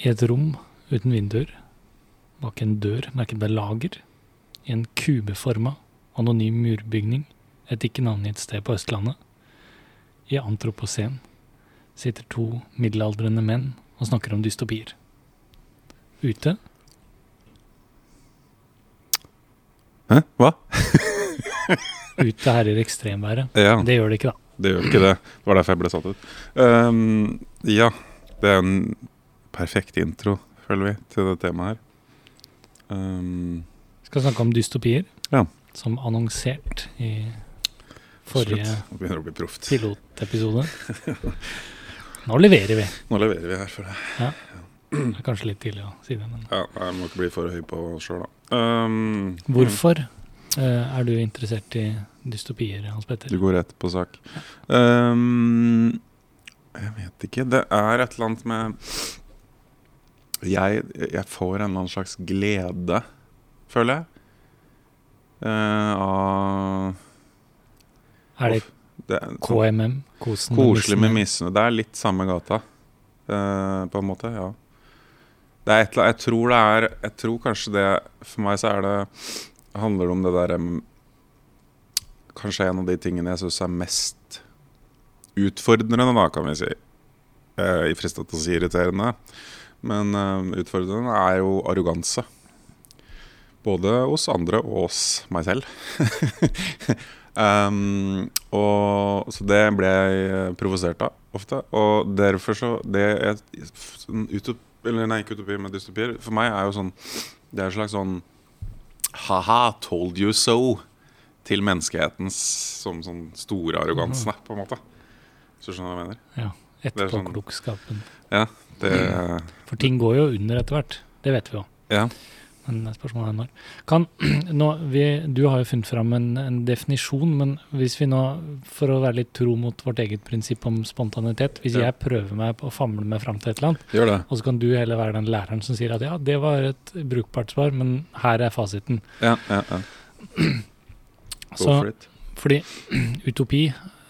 I 0.00 0.08
et 0.08 0.22
rom 0.24 0.54
uten 0.90 1.12
vinduer, 1.12 1.50
bak 2.40 2.62
en 2.64 2.78
dør 2.80 3.10
merket 3.16 3.40
med 3.40 3.52
lager, 3.52 3.98
i 4.64 4.72
en 4.72 4.86
kubeforma, 4.96 5.74
anonym 6.20 6.56
murbygning 6.64 7.26
et 7.70 7.84
ikke 7.86 8.04
navngitt 8.04 8.40
sted 8.40 8.64
på 8.64 8.74
Østlandet, 8.78 9.18
i 10.30 10.38
Antropocen, 10.40 11.18
sitter 11.98 12.24
to 12.32 12.46
middelaldrende 12.80 13.42
menn 13.44 13.70
og 14.00 14.08
snakker 14.08 14.32
om 14.34 14.42
dystopier. 14.44 14.94
Ute 16.24 16.56
Hæ? 20.10 20.22
Hva? 20.40 20.50
Ute 22.20 22.52
herjer 22.56 22.80
ekstremværet. 22.82 23.52
Ja, 23.54 23.76
Det 23.86 23.94
gjør 23.94 24.10
det 24.10 24.16
ikke, 24.18 24.32
da. 24.32 24.54
det 24.58 24.72
gjør 24.72 24.88
ikke 24.88 25.02
det. 25.04 25.12
Det 25.22 25.46
var 25.50 25.60
derfor 25.60 25.76
jeg 25.76 25.80
ble 25.82 25.90
satt 25.92 26.08
ut. 26.10 26.24
Um, 26.58 27.36
ja, 27.68 27.90
det 28.42 28.50
er 28.50 28.58
en 28.64 28.72
perfekt 29.52 29.96
intro, 30.00 30.38
føler 30.66 30.90
vi, 30.92 30.96
til 31.14 31.30
det 31.30 31.38
temaet 31.42 31.76
her. 31.76 31.86
Vi 32.90 34.06
skal 34.10 34.24
snakke 34.26 34.42
om 34.42 34.52
dystopier, 34.54 35.04
Ja. 35.30 35.44
som 35.74 35.98
annonsert 35.98 36.88
i 36.98 37.26
forrige 38.26 38.66
pilotepisode. 39.68 40.64
Nå 42.26 42.38
leverer 42.38 42.76
vi. 42.76 42.86
Nå 43.10 43.18
leverer 43.22 43.46
vi 43.48 43.58
her 43.62 43.70
for 43.70 43.86
det. 43.86 43.94
Det 44.90 45.20
er 45.20 45.22
kanskje 45.22 45.46
litt 45.52 45.60
tidlig 45.62 45.84
å 45.86 45.92
si 46.02 46.16
det, 46.18 46.26
men 46.26 46.42
Ja, 46.50 46.64
jeg 46.66 46.94
må 46.98 47.06
ikke 47.06 47.20
bli 47.22 47.30
for 47.30 47.50
høy 47.54 47.62
på 47.62 47.78
oss 47.94 48.08
sjøl, 48.08 48.24
da. 48.24 48.58
Um, 48.58 49.36
Hvorfor 49.46 50.00
uh, 50.02 50.98
er 50.98 51.06
du 51.06 51.12
interessert 51.14 51.76
i 51.78 51.84
dystopier, 52.26 52.82
Hans 52.90 53.06
Petter? 53.06 53.30
Du 53.30 53.38
går 53.38 53.54
rett 53.60 53.70
på 53.78 53.90
sak. 53.94 54.18
Um, 54.66 56.00
jeg 56.74 56.90
vet 56.98 57.26
ikke. 57.28 57.46
Det 57.54 57.62
er 57.70 58.02
et 58.02 58.16
eller 58.16 58.32
annet 58.32 58.44
med 58.50 58.90
jeg, 60.48 60.82
jeg 60.96 61.26
får 61.28 61.56
en 61.60 61.68
annen 61.68 61.90
slags 61.90 62.16
glede, 62.16 63.02
føler 63.70 64.00
jeg. 64.00 64.04
uh, 65.44 65.92
av 66.00 66.94
Er 68.40 68.56
det 68.56 68.62
det 69.10 69.20
KMM? 69.42 70.02
Kosen 70.20 70.56
Koselig 70.56 70.98
med 71.00 71.14
misnøye. 71.16 71.52
Det 71.54 71.62
er 71.62 71.74
litt 71.74 71.96
samme 71.98 72.26
gata, 72.28 72.60
uh, 73.30 73.84
på 73.90 74.02
en 74.02 74.08
måte. 74.08 74.32
Ja. 74.34 74.50
Det 75.68 75.76
et 75.76 75.96
Jeg 75.96 76.16
tror 76.24 76.48
det 76.48 76.58
er 76.58 76.86
Jeg 76.88 77.16
tror 77.20 77.40
kanskje 77.44 77.72
det 77.74 77.88
For 78.24 78.40
meg 78.46 78.56
så 78.62 78.70
er 78.70 78.80
det 78.86 78.94
handler 79.76 80.08
det 80.08 80.14
om 80.14 80.22
det 80.24 80.32
derre 80.32 80.56
um, 80.56 80.78
Kanskje 82.40 82.70
en 82.70 82.80
av 82.80 82.88
de 82.88 82.96
tingene 82.96 83.34
jeg 83.34 83.42
syns 83.42 83.60
er 83.60 83.74
mest 83.82 84.40
utfordrende, 85.40 86.12
da, 86.16 86.24
kan 86.32 86.46
vi 86.48 86.54
si. 86.58 86.68
Uh, 87.60 87.86
er 87.86 87.98
fristet 87.98 88.28
til 88.28 88.38
å 88.38 88.40
si 88.40 88.54
irriterende, 88.56 89.12
men 89.82 90.12
utfordringen 90.12 90.60
utfordrende 90.60 91.16
er 91.16 91.40
jo 91.40 91.60
arroganse. 91.70 92.24
Både 93.64 93.92
hos 94.08 94.28
andre 94.32 94.60
og 94.62 94.86
hos 94.86 95.00
meg 95.32 95.44
selv. 95.44 95.66
um, 97.44 98.28
og, 98.56 99.28
så 99.34 99.44
det 99.48 99.62
ble 99.76 99.90
jeg 99.90 100.22
eh, 100.30 100.52
provosert 100.60 101.04
av 101.04 101.36
ofte. 101.36 101.60
Og 101.76 102.12
derfor 102.16 102.56
så 102.56 102.70
det 102.84 103.04
er, 103.20 103.40
sånn 104.04 104.26
utop, 104.32 104.62
eller 104.88 105.10
Nei, 105.10 105.20
ikke 105.24 105.36
utopi, 105.36 105.58
men 105.60 105.72
dystopier. 105.74 106.16
For 106.24 106.32
meg 106.32 106.48
er 106.54 106.64
jo 106.64 106.72
sånn 106.72 106.94
Det 107.52 107.60
er 107.60 107.68
en 107.68 107.76
slags 107.76 107.92
sånn 107.92 108.14
ha-ha, 109.26 109.74
told 109.82 110.18
you 110.22 110.32
so 110.32 110.78
til 111.44 111.64
menneskehetens 111.66 112.36
som 112.80 113.00
sånn 113.02 113.24
store 113.36 113.80
arroganse, 113.82 114.22
da, 114.28 114.36
på 114.46 114.54
en 114.54 114.60
måte. 114.62 114.78
Så 115.60 115.74
skjønner 115.74 115.90
du 115.90 115.96
hva 115.96 116.02
jeg 116.04 116.10
mener? 116.12 116.20
Ja. 116.38 116.50
Etterpåklokskapen. 116.86 118.00
sånn- 118.00 118.04
Etterpåklokskapen. 118.38 118.69
Det, 118.80 119.42
For 119.68 119.76
ting 119.80 119.98
går 120.00 120.16
jo 120.16 120.26
under 120.34 120.60
etter 120.60 120.78
hvert. 120.80 120.98
Det 121.24 121.32
vet 121.36 121.48
vi 121.52 121.58
jo. 121.60 121.64
ja. 121.92 122.08
Men 122.70 122.92
spørsmålet 122.94 123.30
er 123.32 123.34
når. 123.34 123.46
Kan, 123.88 124.04
nå, 124.60 124.66
vi, 124.92 125.00
du 125.34 125.40
har 125.48 125.58
jo 125.62 125.66
funnet 125.66 125.88
fram 125.90 126.12
en, 126.14 126.26
en 126.38 126.58
definisjon, 126.68 127.32
men 127.40 127.54
hvis 127.74 127.96
vi 127.98 128.06
nå, 128.06 128.20
for 128.68 128.92
å 128.94 128.98
være 129.02 129.16
litt 129.16 129.32
tro 129.34 129.56
mot 129.58 129.80
vårt 129.82 129.98
eget 130.04 130.22
prinsipp 130.28 130.66
om 130.68 130.76
spontanitet 130.86 131.58
Hvis 131.64 131.74
Ja. 131.80 131.88
jeg 131.88 131.96
prøver 132.04 132.36
meg 132.38 132.52
på 132.60 132.68
å 132.68 132.74
famle 132.74 133.02
meg 133.10 133.24
fram 133.24 133.40
til 133.42 133.50
et 133.50 133.58
eller 133.62 133.72
annet, 133.72 134.26
og 134.30 134.38
så 134.38 134.44
kan 134.46 134.60
du 134.62 134.68
heller 134.76 135.00
være 135.00 135.16
den 135.18 135.30
læreren 135.32 135.64
som 135.66 135.74
sier 135.80 135.96
at 135.96 136.04
ja, 136.04 136.14
det 136.20 136.36
var 136.44 136.68
et 136.68 136.92
brukbart 136.94 137.50
svar, 137.56 137.72
men 137.74 138.04
her 138.22 138.44
er 138.46 138.54
fasiten. 138.54 139.00
Ja, 139.24 139.34
ja, 139.48 139.62
ja. 139.72 139.80
Go 141.58 141.64
for 141.64 141.88
it. 141.90 142.06
fordi 142.38 142.60
utopi, 143.32 143.64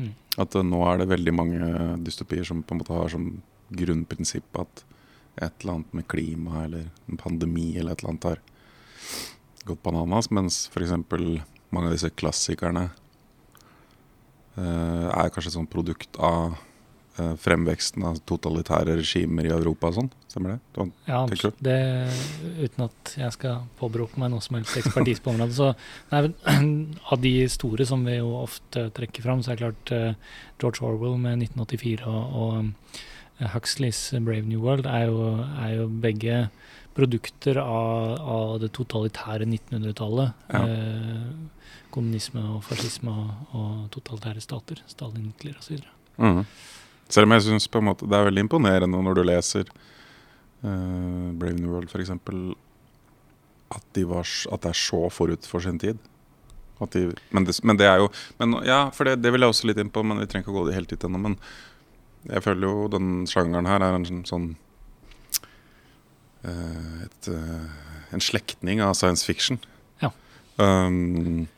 Mm. 0.00 0.12
At 0.40 0.56
uh, 0.56 0.64
nå 0.64 0.80
er 0.88 1.02
det 1.02 1.10
veldig 1.10 1.34
mange 1.36 1.68
dystopier 2.06 2.46
som 2.48 2.62
på 2.64 2.74
en 2.74 2.80
måte 2.80 2.96
har 2.96 3.12
som 3.12 3.28
grunnprinsipp 3.76 4.60
at 4.62 4.84
et 5.36 5.62
eller 5.62 5.78
annet 5.78 5.96
med 5.96 6.08
klima 6.08 6.64
eller 6.64 6.86
en 7.06 7.20
pandemi 7.20 7.76
eller 7.76 7.92
et 7.92 8.02
eller 8.02 8.14
annet 8.14 8.28
har 8.30 8.44
gått 9.66 9.82
bananas, 9.82 10.30
mens 10.30 10.70
f.eks. 10.72 10.94
mange 11.70 11.90
av 11.90 11.92
disse 11.92 12.12
klassikerne 12.14 12.86
uh, 14.56 15.06
er 15.10 15.32
kanskje 15.34 15.50
et 15.50 15.58
sånt 15.58 15.72
produkt 15.72 16.16
av 16.22 16.54
uh, 17.18 17.34
fremveksten 17.42 18.06
av 18.06 18.20
totalitære 18.28 18.96
regimer 19.00 19.48
i 19.48 19.52
Europa 19.52 19.90
og 19.90 19.98
sånn. 19.98 20.10
Stemmer 20.30 20.54
det? 20.54 20.58
Du, 20.76 20.92
Ja, 21.08 21.24
det, 21.66 21.78
uten 22.62 22.86
at 22.86 23.16
jeg 23.18 23.34
skal 23.34 23.66
påberope 23.80 24.22
meg 24.22 24.32
noe 24.32 24.44
som 24.44 24.58
helst 24.58 24.78
ekspertise 24.78 25.24
på 25.24 25.34
området, 25.34 25.58
så 25.58 25.72
nei, 26.14 26.30
av 27.12 27.20
de 27.24 27.34
store 27.52 27.88
som 27.88 28.06
vi 28.06 28.18
jo 28.20 28.32
ofte 28.38 28.88
trekker 28.96 29.26
fram, 29.26 29.42
så 29.42 29.52
er 29.52 29.58
det 29.58 29.66
klart 29.66 29.94
eh, 29.96 30.40
George 30.60 30.84
Orwell 30.86 31.18
med 31.20 31.46
1984 31.48 32.06
og, 32.06 32.40
og 32.42 32.58
eh, 32.60 33.04
Huxleys 33.40 33.98
Brave 34.24 34.46
New 34.48 34.62
World 34.64 34.86
er 34.88 35.10
jo, 35.10 35.26
er 35.60 35.74
jo 35.76 35.88
begge 36.02 36.46
produkter 36.96 37.58
av, 37.60 38.16
av 38.16 38.54
det 38.62 38.70
totalitære 38.76 39.44
1900-tallet. 39.44 40.46
Ja. 40.52 40.62
Eh, 40.64 41.66
kommunisme 41.92 42.42
og 42.56 42.64
fascisme 42.64 43.12
og, 43.12 43.52
og 43.56 43.84
totalitære 43.94 44.42
stater. 44.44 44.80
Stalin-Hitler 44.88 45.60
osv. 45.60 45.84
Mhm. 46.16 46.42
Selv 47.12 47.28
om 47.28 47.36
jeg 47.36 47.44
syns 47.44 47.68
det 47.70 48.16
er 48.18 48.24
veldig 48.26 48.42
imponerende 48.42 48.98
når 48.98 49.14
du 49.14 49.22
leser 49.28 49.68
eh, 49.68 51.28
Brave 51.38 51.54
New 51.60 51.70
World 51.70 51.92
f.eks. 51.92 52.10
At, 53.76 53.84
de 53.94 54.04
var, 54.08 54.26
at 54.26 54.62
det 54.64 54.72
er 54.72 54.80
så 54.80 55.06
forut 55.10 55.46
for 55.46 55.62
sin 55.62 55.78
tid. 55.78 56.00
At 56.82 56.92
de, 56.92 57.12
men, 57.30 57.46
det, 57.46 57.54
men 57.64 57.78
det 57.78 57.86
er 57.88 58.02
jo 58.02 58.10
men, 58.40 58.58
Ja, 58.66 58.90
for 58.92 59.08
det, 59.08 59.20
det 59.22 59.32
vil 59.32 59.44
jeg 59.44 59.54
også 59.54 59.70
litt 59.70 59.80
inn 59.80 59.92
på, 59.92 60.02
men 60.04 60.20
vi 60.20 60.26
trenger 60.28 60.44
ikke 60.44 60.54
å 60.56 60.58
gå 60.58 60.66
det 60.68 60.76
helt 60.76 60.92
ut 60.92 61.06
ennå. 61.08 61.22
Men 61.28 61.38
jeg 62.28 62.42
føler 62.44 62.68
jo 62.68 62.86
den 62.92 63.26
sjangeren 63.30 63.68
her 63.68 63.82
er 63.84 63.96
en 63.98 64.06
sånn, 64.08 64.22
sånn 64.28 64.46
eh, 66.44 67.04
et, 67.06 67.28
eh, 67.32 67.84
En 68.14 68.22
slektning 68.22 68.80
av 68.80 68.94
science 68.94 69.26
fiction. 69.26 69.58
Ja. 70.00 70.12
Um, 70.62 71.48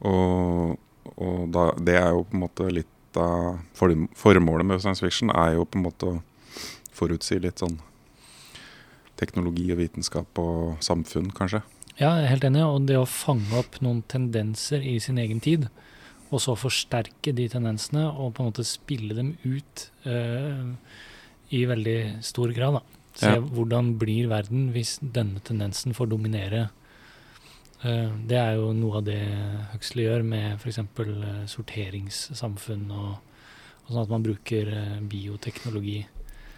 og 0.00 0.78
og 1.20 1.50
da, 1.52 1.70
det 1.80 1.96
er 1.98 2.12
jo 2.14 2.24
på 2.28 2.36
en 2.36 2.42
måte 2.44 2.66
litt 2.72 3.18
av 3.18 3.58
form- 3.76 4.08
Formålet 4.16 4.66
med 4.66 4.80
science 4.80 5.02
fiction 5.04 5.32
er 5.32 5.56
jo 5.56 5.64
på 5.64 5.78
en 5.78 5.84
måte 5.84 6.06
å 6.08 6.20
forutsi 6.96 7.40
litt 7.40 7.60
sånn 7.60 7.78
teknologi 9.20 9.66
og 9.72 9.80
vitenskap 9.80 10.38
og 10.40 10.78
samfunn, 10.84 11.30
kanskje. 11.36 11.62
Ja, 11.98 12.14
jeg 12.16 12.24
er 12.24 12.32
helt 12.34 12.46
enig. 12.48 12.62
Og 12.64 12.86
det 12.88 12.96
å 12.96 13.08
fange 13.08 13.52
opp 13.58 13.80
noen 13.84 14.02
tendenser 14.08 14.80
i 14.80 14.98
sin 15.02 15.18
egen 15.20 15.42
tid, 15.44 15.68
og 16.30 16.38
så 16.40 16.54
forsterke 16.58 17.32
de 17.34 17.48
tendensene 17.50 18.04
og 18.12 18.34
på 18.36 18.42
en 18.44 18.50
måte 18.52 18.64
spille 18.66 19.14
dem 19.16 19.32
ut 19.44 19.90
eh, 20.06 20.64
i 21.50 21.64
veldig 21.66 22.22
stor 22.22 22.52
grad. 22.54 22.74
da. 22.78 22.82
Se 23.18 23.26
Ja. 23.34 23.40
hvordan 23.40 23.96
blir 23.98 24.28
verden 24.30 24.68
hvis 24.72 24.98
denne 25.02 25.40
tendensen 25.42 25.92
får 25.94 26.08
dominere. 26.12 26.70
Eh, 27.82 28.10
det 28.28 28.36
er 28.38 28.54
jo 28.60 28.72
noe 28.72 28.98
av 29.00 29.04
det 29.04 29.18
Huxley 29.72 30.04
gjør 30.06 30.22
med 30.24 30.60
f.eks. 30.60 30.78
Uh, 30.78 31.46
sorteringssamfunn 31.46 32.90
og, 32.92 33.18
og 33.86 33.88
sånn 33.90 34.02
at 34.04 34.10
man 34.14 34.22
bruker 34.22 34.68
eh, 34.76 35.00
bioteknologi 35.00 36.06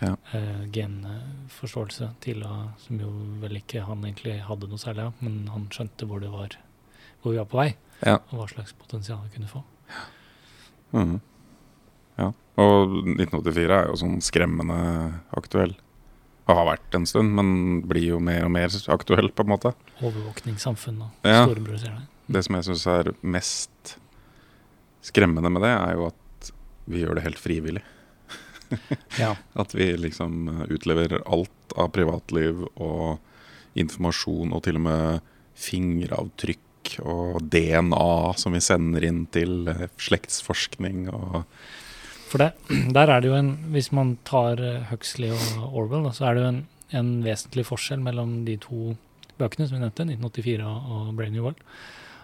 Ja. 0.03 0.17
eh, 0.35 0.65
genforståelse 0.75 2.09
til 2.21 2.43
å 2.43 2.73
Som 2.83 2.99
jo 3.01 3.11
vel 3.41 3.57
ikke 3.61 3.85
han 3.87 4.03
egentlig 4.03 4.41
hadde 4.43 4.67
noe 4.69 4.79
særlig 4.83 5.05
av, 5.07 5.13
men 5.23 5.47
han 5.49 5.69
skjønte 5.71 6.07
hvor 6.11 6.21
det 6.21 6.31
var 6.33 6.57
hvor 7.23 7.31
vi 7.33 7.39
var 7.39 7.47
på 7.47 7.57
vei, 7.61 7.75
Ja. 8.05 8.17
og 8.33 8.33
hva 8.41 8.49
slags 8.51 8.73
potensial 8.75 9.21
vi 9.23 9.37
kunne 9.37 9.47
få. 9.49 9.63
Mhm. 10.93 11.21
ja. 12.19 12.33
Og 12.61 12.91
1984 13.17 13.71
er 13.79 13.87
jo 13.89 13.97
sånn 13.97 14.19
skremmende 14.25 14.77
aktuell. 15.37 15.75
Og 16.49 16.57
har 16.59 16.67
vært 16.77 16.95
en 16.99 17.07
stund, 17.07 17.33
men 17.39 17.83
blir 17.89 18.09
jo 18.11 18.19
mer 18.21 18.45
og 18.45 18.51
mer 18.51 18.69
aktuell, 18.93 19.31
på 19.31 19.45
en 19.45 19.53
måte. 19.55 19.75
Overvåkningssamfunn 20.03 21.01
og 21.03 21.11
Ja. 21.25 21.47
storebror 21.47 21.79
ser 21.79 21.95
deg. 21.97 22.09
Det 22.29 22.45
som 22.45 22.57
jeg 22.57 22.65
syns 22.65 22.87
er 22.87 23.13
mest 23.23 23.97
skremmende 25.03 25.51
med 25.51 25.63
det, 25.63 25.71
er 25.71 25.95
jo 25.95 26.07
at 26.07 26.53
vi 26.89 27.03
gjør 27.05 27.15
det 27.17 27.23
helt 27.25 27.39
frivillig. 27.39 27.83
Ja. 29.19 29.35
At 29.55 29.75
vi 29.75 29.91
liksom 30.01 30.67
utleverer 30.73 31.21
alt 31.27 31.75
av 31.77 31.91
privatliv 31.93 32.63
og 32.81 33.19
informasjon, 33.77 34.53
og 34.53 34.63
til 34.65 34.77
og 34.77 34.85
med 34.87 35.21
fingeravtrykk 35.61 36.59
og 37.01 37.41
DNA 37.53 38.35
som 38.41 38.57
vi 38.57 38.63
sender 38.65 39.05
inn 39.07 39.25
til 39.33 39.71
eh, 39.71 39.87
slektsforskning 40.01 41.07
For 42.31 42.43
det, 42.43 42.51
der 42.97 43.09
er 43.09 43.23
det 43.23 43.31
jo 43.31 43.39
en 43.39 43.55
Hvis 43.75 43.93
man 43.95 44.17
tar 44.29 44.61
eh, 44.61 44.85
Huxley 44.91 45.33
og 45.33 45.73
Orwell, 45.73 46.11
så 46.13 46.29
er 46.29 46.37
det 46.37 46.45
jo 46.45 46.53
en, 46.53 46.63
en 47.01 47.11
vesentlig 47.25 47.67
forskjell 47.69 48.05
mellom 48.05 48.43
de 48.49 48.59
to 48.63 48.95
bøkene 49.41 49.67
som 49.67 49.79
vi 49.79 49.83
nevnte, 49.83 50.07
1984 50.07 50.71
og, 50.71 51.13
Brain 51.19 51.35
New 51.35 51.47
World. 51.47 51.61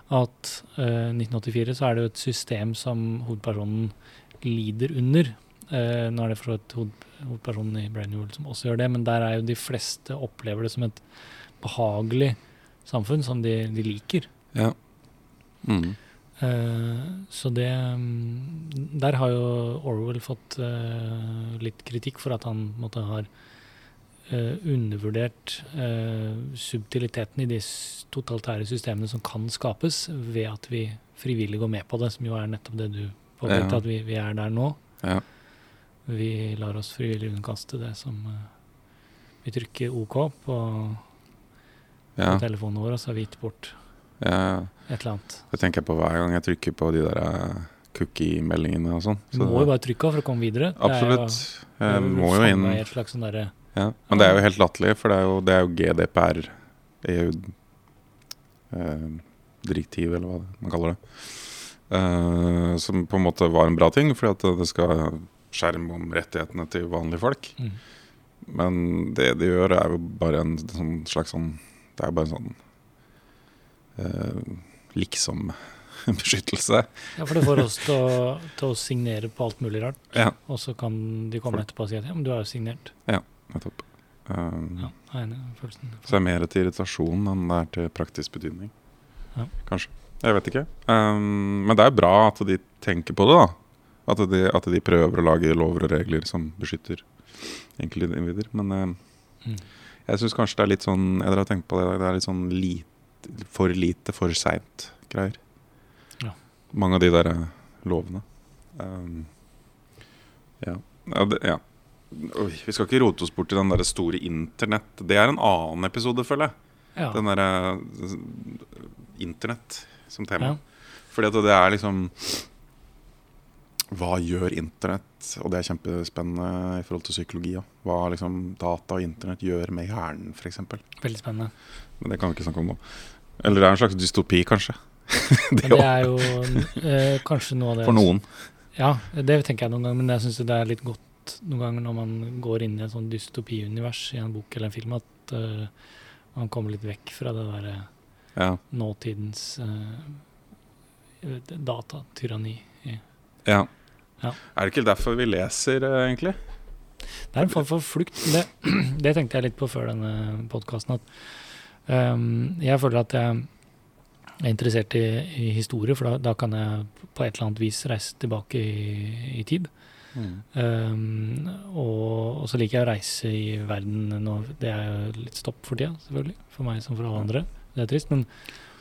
At 0.08 0.52
uh, 0.78 1.10
1984 1.12 1.75
så 1.76 1.88
er 1.88 1.96
det 1.96 2.04
jo 2.04 2.10
et 2.12 2.22
system 2.22 2.70
som 2.78 3.02
hovedpersonen 3.26 3.90
lider 4.46 4.94
under. 4.96 5.32
Uh, 5.68 6.08
nå 6.14 6.25
er 6.25 6.32
det 6.32 6.38
for 6.40 6.48
så 6.48 6.56
vidt 6.56 6.76
hovedpersonen 7.26 7.80
i 7.82 7.90
Brain 7.92 8.12
New 8.12 8.22
World 8.22 8.38
som 8.38 8.48
også 8.48 8.70
gjør 8.70 8.80
det, 8.82 8.90
men 8.94 9.04
der 9.08 9.25
er 9.25 9.37
jo 9.37 9.48
de 9.48 9.58
fleste 9.58 10.16
opplever 10.16 10.64
det 10.64 10.72
som 10.72 10.87
et 10.87 11.02
behagelig 11.64 12.34
samfunn 12.88 13.25
som 13.26 13.42
de, 13.44 13.54
de 13.75 13.84
liker. 13.84 14.28
Ja. 14.56 14.72
Mm. 15.68 15.96
Uh, 16.38 17.26
så 17.34 17.50
det 17.50 17.66
mm, 17.66 18.70
Der 19.02 19.16
har 19.18 19.32
jo 19.32 19.46
Orwell 19.82 20.20
fått 20.22 20.54
uh, 20.62 21.56
litt 21.58 21.82
kritikk 21.88 22.20
for 22.22 22.36
at 22.36 22.46
han 22.46 22.68
måtte, 22.78 23.02
har 23.02 23.26
eh, 24.30 24.54
undervurdert 24.68 25.56
subtiliteten 26.58 27.42
i 27.42 27.48
de 27.50 27.58
totalitære 28.14 28.66
systemene 28.68 29.08
som 29.10 29.22
kan 29.24 29.48
skapes 29.50 30.04
ved 30.12 30.46
at 30.50 30.68
vi 30.70 30.84
frivillig 31.18 31.58
går 31.58 31.72
med 31.72 31.88
på 31.88 31.98
det, 31.98 32.12
som 32.14 32.28
jo 32.28 32.36
er 32.38 32.46
nettopp 32.52 32.76
det 32.78 32.90
du 32.94 33.02
påpekte, 33.40 33.72
Ja. 33.72 33.80
at 33.80 33.88
vi, 33.88 33.98
vi 34.06 34.18
er 34.20 34.36
der 34.36 34.52
nå. 34.52 34.68
Ja. 35.02 35.18
Vi 36.12 36.30
lar 36.60 36.76
oss 36.78 36.92
frivillig 36.94 37.32
underkaste 37.32 37.80
det 37.80 37.94
som 37.98 38.20
Vi 39.44 39.54
trykker 39.54 39.96
OK 39.96 40.16
på, 40.44 40.56
Ja, 42.18 42.34
på 42.34 42.38
telefonen 42.44 42.82
vår, 42.82 42.92
og 42.94 43.00
så 43.00 43.10
har 43.10 43.18
vi 43.18 43.24
gitt 43.24 43.40
bort 43.40 43.72
ja. 44.20 44.66
et 44.88 45.00
eller 45.00 45.12
annet. 45.16 45.37
Det 45.52 45.60
tenker 45.60 45.80
jeg 45.82 45.87
på 45.88 45.96
hver 45.98 46.16
gang 46.18 46.32
jeg 46.37 46.42
trykker 46.48 46.72
på 46.78 46.90
de 46.94 47.02
der 47.06 47.18
eh, 47.22 47.54
cookie-meldingene 47.98 48.94
og 48.96 49.02
sånn. 49.04 49.18
Du 49.32 49.42
må 49.44 49.60
jo 49.64 49.68
bare 49.70 49.82
trykke 49.84 50.04
av 50.08 50.12
for 50.16 50.22
å 50.22 50.26
komme 50.28 50.40
videre. 50.46 50.72
Er 50.72 50.78
jo- 50.78 50.88
Absolutt. 50.88 51.34
det 51.78 51.87
er 51.87 51.92
Jeg 51.92 52.02
jo 52.02 52.08
må 52.16 52.28
jo 52.37 52.42
inn 52.52 52.64
et 52.72 52.87
slags 52.92 53.12
sånn 53.14 53.25
der, 53.26 53.52
ja. 53.76 53.92
Men 54.10 54.18
det 54.18 54.26
er 54.26 54.32
jo 54.34 54.42
helt 54.42 54.58
latterlig, 54.58 54.96
for 54.98 55.08
det 55.12 55.16
er 55.18 55.22
jo, 55.28 55.40
det 55.40 55.52
er 55.54 55.60
jo 55.62 55.75
GDPR, 55.78 56.38
EU-direktiv, 59.58 60.14
eller 60.14 60.28
hva 60.28 60.40
man 60.60 60.70
kaller 60.72 60.94
det. 60.94 60.98
Eh, 61.98 62.76
som 62.82 63.06
på 63.08 63.16
en 63.16 63.25
måte 63.25 63.48
var 63.50 63.66
en 63.66 63.76
bra 63.78 63.88
ting, 63.90 64.10
fordi 64.14 64.30
at 64.34 64.58
det 64.60 64.66
skal 64.68 65.20
skjerme 65.54 65.94
om 65.96 66.10
rettighetene 66.12 66.66
til 66.70 66.88
vanlige 66.92 67.20
folk. 67.22 67.54
mm. 67.58 67.70
Men 68.48 69.12
det 69.12 69.34
de 69.38 69.44
gjør, 69.50 69.75
er 69.76 69.90
jo 69.92 69.98
bare 69.98 70.40
en 70.40 70.54
sånn 70.56 71.04
slags 71.04 71.34
sånn 71.34 71.58
Det 71.98 72.06
er 72.06 72.12
bare 72.16 72.25
en 72.30 72.32
sånn 72.32 72.54
eh, 73.98 74.40
liksom-beskyttelse. 75.02 76.80
Ja, 77.18 77.26
for 77.26 77.34
det 77.38 77.44
får 77.46 77.62
oss 77.64 77.76
til 77.82 77.94
å, 77.94 78.38
til 78.58 78.72
å 78.72 78.78
signere 78.78 79.28
på 79.32 79.44
alt 79.48 79.60
mulig 79.64 79.82
rart. 79.84 79.98
Ja, 80.16 80.30
Og 80.48 80.58
så 80.62 80.74
kan 80.78 80.94
de 81.32 81.40
komme 81.44 81.62
etterpå 81.64 81.84
og 81.86 81.90
si 81.92 81.98
at 82.00 82.06
ja, 82.08 82.14
men 82.16 82.24
du 82.26 82.30
har 82.32 82.42
jo 82.44 82.48
signert. 82.50 82.92
nettopp. 83.08 83.84
Um, 84.28 84.76
Ja, 84.82 84.90
jeg 85.12 85.16
er 85.16 85.22
enig 85.24 85.38
følelsen. 85.60 85.92
Så 86.04 86.10
det 86.12 86.18
er 86.18 86.26
mer 86.26 86.46
til 86.46 86.62
irritasjon 86.66 87.28
enn 87.32 87.46
det 87.48 87.56
er 87.62 87.70
til 87.76 87.88
praktisk 87.96 88.34
betydning. 88.36 88.70
Ja. 89.38 89.46
Kanskje. 89.70 89.90
Jeg 90.22 90.34
vet 90.34 90.48
ikke. 90.50 90.64
Um, 90.90 91.64
men 91.68 91.76
det 91.78 91.84
er 91.86 91.94
bra 91.94 92.12
at 92.28 92.42
de 92.44 92.58
tenker 92.84 93.14
på 93.16 93.24
det, 93.30 93.38
da. 93.38 93.48
At 94.08 94.22
de, 94.32 94.40
at 94.56 94.64
de 94.72 94.80
prøver 94.80 95.20
å 95.20 95.24
lage 95.24 95.54
lover 95.56 95.84
og 95.86 95.92
regler 95.92 96.24
som 96.28 96.50
beskytter 96.60 97.02
enkeltindivider. 97.80 98.48
Men 98.56 98.72
eh, 98.72 98.88
Mm. 99.46 99.54
jeg 100.08 100.18
syns 100.18 100.34
kanskje 100.34 100.56
det 100.58 100.62
er 100.64 100.70
litt 100.72 100.82
sånn 100.82 101.20
Jeg 101.22 101.30
har 101.30 101.44
tenkt 101.46 101.68
på 101.70 101.76
det, 101.78 101.84
i 101.86 101.90
dag. 101.92 102.00
det 102.00 102.06
er 102.08 102.14
litt 102.16 102.24
sånn 102.26 102.40
lite, 102.50 102.84
for 103.50 103.72
lite, 103.75 104.14
for 104.16 104.32
seint 104.37 104.90
greier. 105.12 105.38
Ja. 106.22 106.34
Mange 106.70 106.98
av 106.98 107.04
de 107.04 107.10
der 107.12 107.30
eh, 107.32 107.46
lovene. 107.88 108.22
Um, 108.78 109.26
ja. 110.64 110.76
Ja, 111.08 111.25
det, 111.25 111.38
ja. 111.42 111.58
Oi, 112.40 112.52
vi 112.64 112.72
skal 112.72 112.87
ikke 112.87 113.02
rote 113.02 113.26
oss 113.26 113.32
bort 113.34 113.52
i 113.52 113.58
den 113.58 113.72
der 113.72 113.84
store 113.84 114.20
internett. 114.25 115.02
Det 115.04 115.16
er 115.18 115.28
en 115.28 115.40
annen 115.40 115.88
episode, 115.88 116.25
føler 116.25 116.48
jeg. 116.48 116.56
Ja. 116.98 117.10
Den 117.14 117.28
derre 117.28 117.48
internett 119.22 119.82
som 120.08 120.26
tema. 120.26 120.54
Ja. 120.54 120.94
Fordi 121.14 121.30
at 121.30 121.42
det 121.44 121.54
er 121.54 121.72
liksom 121.75 122.06
Hva 123.98 124.18
gjør 124.20 124.54
internett? 124.54 125.04
Og 125.42 125.50
det 125.52 125.60
er 125.60 125.68
kjempespennende 125.70 126.78
i 126.78 126.84
forhold 126.87 127.06
til 127.08 127.16
psykologi 127.16 127.54
òg. 127.58 127.68
Hva 127.87 127.98
liksom 128.12 128.34
data 128.60 128.98
og 128.98 129.04
internett 129.04 129.44
gjør 129.44 129.72
med 129.75 129.88
hjernen, 129.88 130.34
f.eks. 130.37 130.60
Veldig 131.02 131.20
spennende. 131.20 131.48
Men 131.98 132.12
det 132.12 132.20
kan 132.20 132.30
vi 132.30 132.38
ikke 132.38 132.46
snakke 132.46 132.62
om 132.62 132.72
nå. 132.72 132.78
Eller 133.44 133.62
det 133.62 133.66
er 133.68 133.74
en 133.76 133.80
slags 133.82 133.98
dystopi, 133.98 134.42
kanskje. 134.48 134.74
det, 135.56 135.68
det 135.72 135.80
er 135.80 136.04
jo 136.04 136.16
eh, 136.82 137.18
kanskje 137.26 137.56
noe 137.58 137.72
av 137.72 137.80
det 137.80 137.86
For 137.88 137.96
noen. 137.96 138.18
Ja, 138.78 138.92
det 139.14 139.40
tenker 139.46 139.66
jeg 139.66 139.74
noen 139.74 139.86
ganger, 139.88 140.00
men 140.02 140.12
jeg 140.14 140.26
syns 140.26 140.40
det 140.46 140.54
er 140.54 140.68
litt 140.68 140.84
godt 140.86 141.38
noen 141.48 141.62
ganger 141.62 141.84
når 141.84 141.96
man 141.96 142.12
går 142.44 142.64
inn 142.64 142.76
i 142.78 142.84
et 142.86 142.92
sånn 142.92 143.08
dystopiunivers 143.12 144.02
i 144.16 144.20
en 144.22 144.32
bok 144.32 144.54
eller 144.56 144.70
en 144.70 144.76
film, 144.76 144.94
at 144.98 145.34
eh, 145.36 145.64
man 146.38 146.50
kommer 146.52 146.74
litt 146.74 146.86
vekk 146.86 147.14
fra 147.16 147.34
det 147.36 147.46
derre 147.48 147.76
Ja. 148.38 148.52
nåtidens 148.70 149.58
uh, 149.58 149.98
datatyranni. 151.50 152.54
ja. 153.48 153.64
Ja. 154.22 154.32
Er 154.54 154.66
det 154.66 154.72
ikke 154.72 154.86
derfor 154.86 155.14
vi 155.18 155.26
leser, 155.28 155.82
eh, 155.86 156.04
egentlig? 156.08 156.34
Det 156.98 157.36
er 157.38 157.44
en 157.46 157.52
form 157.52 157.66
for 157.68 157.84
flukt. 157.84 158.18
Det, 158.32 158.44
det 159.04 159.14
tenkte 159.14 159.38
jeg 159.38 159.48
litt 159.48 159.58
på 159.58 159.68
før 159.70 159.92
denne 159.92 160.48
podkasten. 160.50 160.98
At 160.98 161.02
jeg 161.88 162.80
føler 162.83 163.00
at 163.00 163.14
jeg 163.16 163.38
er 164.45 164.50
interessert 164.52 164.95
i, 164.99 165.04
i 165.49 165.50
historie, 165.57 165.97
for 165.99 166.11
da, 166.11 166.30
da 166.30 166.35
kan 166.38 166.52
jeg 166.54 167.09
på 167.16 167.25
et 167.25 167.35
eller 167.35 167.49
annet 167.49 167.62
vis 167.62 167.80
reise 167.90 168.18
tilbake 168.21 168.61
i, 168.61 169.38
i 169.40 169.45
tid. 169.49 169.71
Ehm, 170.16 171.49
og, 171.75 172.42
og 172.42 172.47
så 172.50 172.61
liker 172.61 172.78
jeg 172.78 172.87
å 172.87 172.90
reise 172.90 173.33
i 173.33 173.59
verden 173.68 174.14
nå. 174.25 174.38
Det 174.61 174.71
er 174.73 174.87
jo 174.88 175.26
litt 175.26 175.38
stopp 175.38 175.61
for 175.66 175.78
tida, 175.78 175.95
selvfølgelig. 176.07 176.38
For 176.54 176.68
meg 176.68 176.80
som 176.85 176.97
for 176.97 177.09
alle 177.09 177.26
andre. 177.26 177.45
Det 177.75 177.85
er 177.85 177.92
trist. 177.92 178.11
Men, 178.12 178.25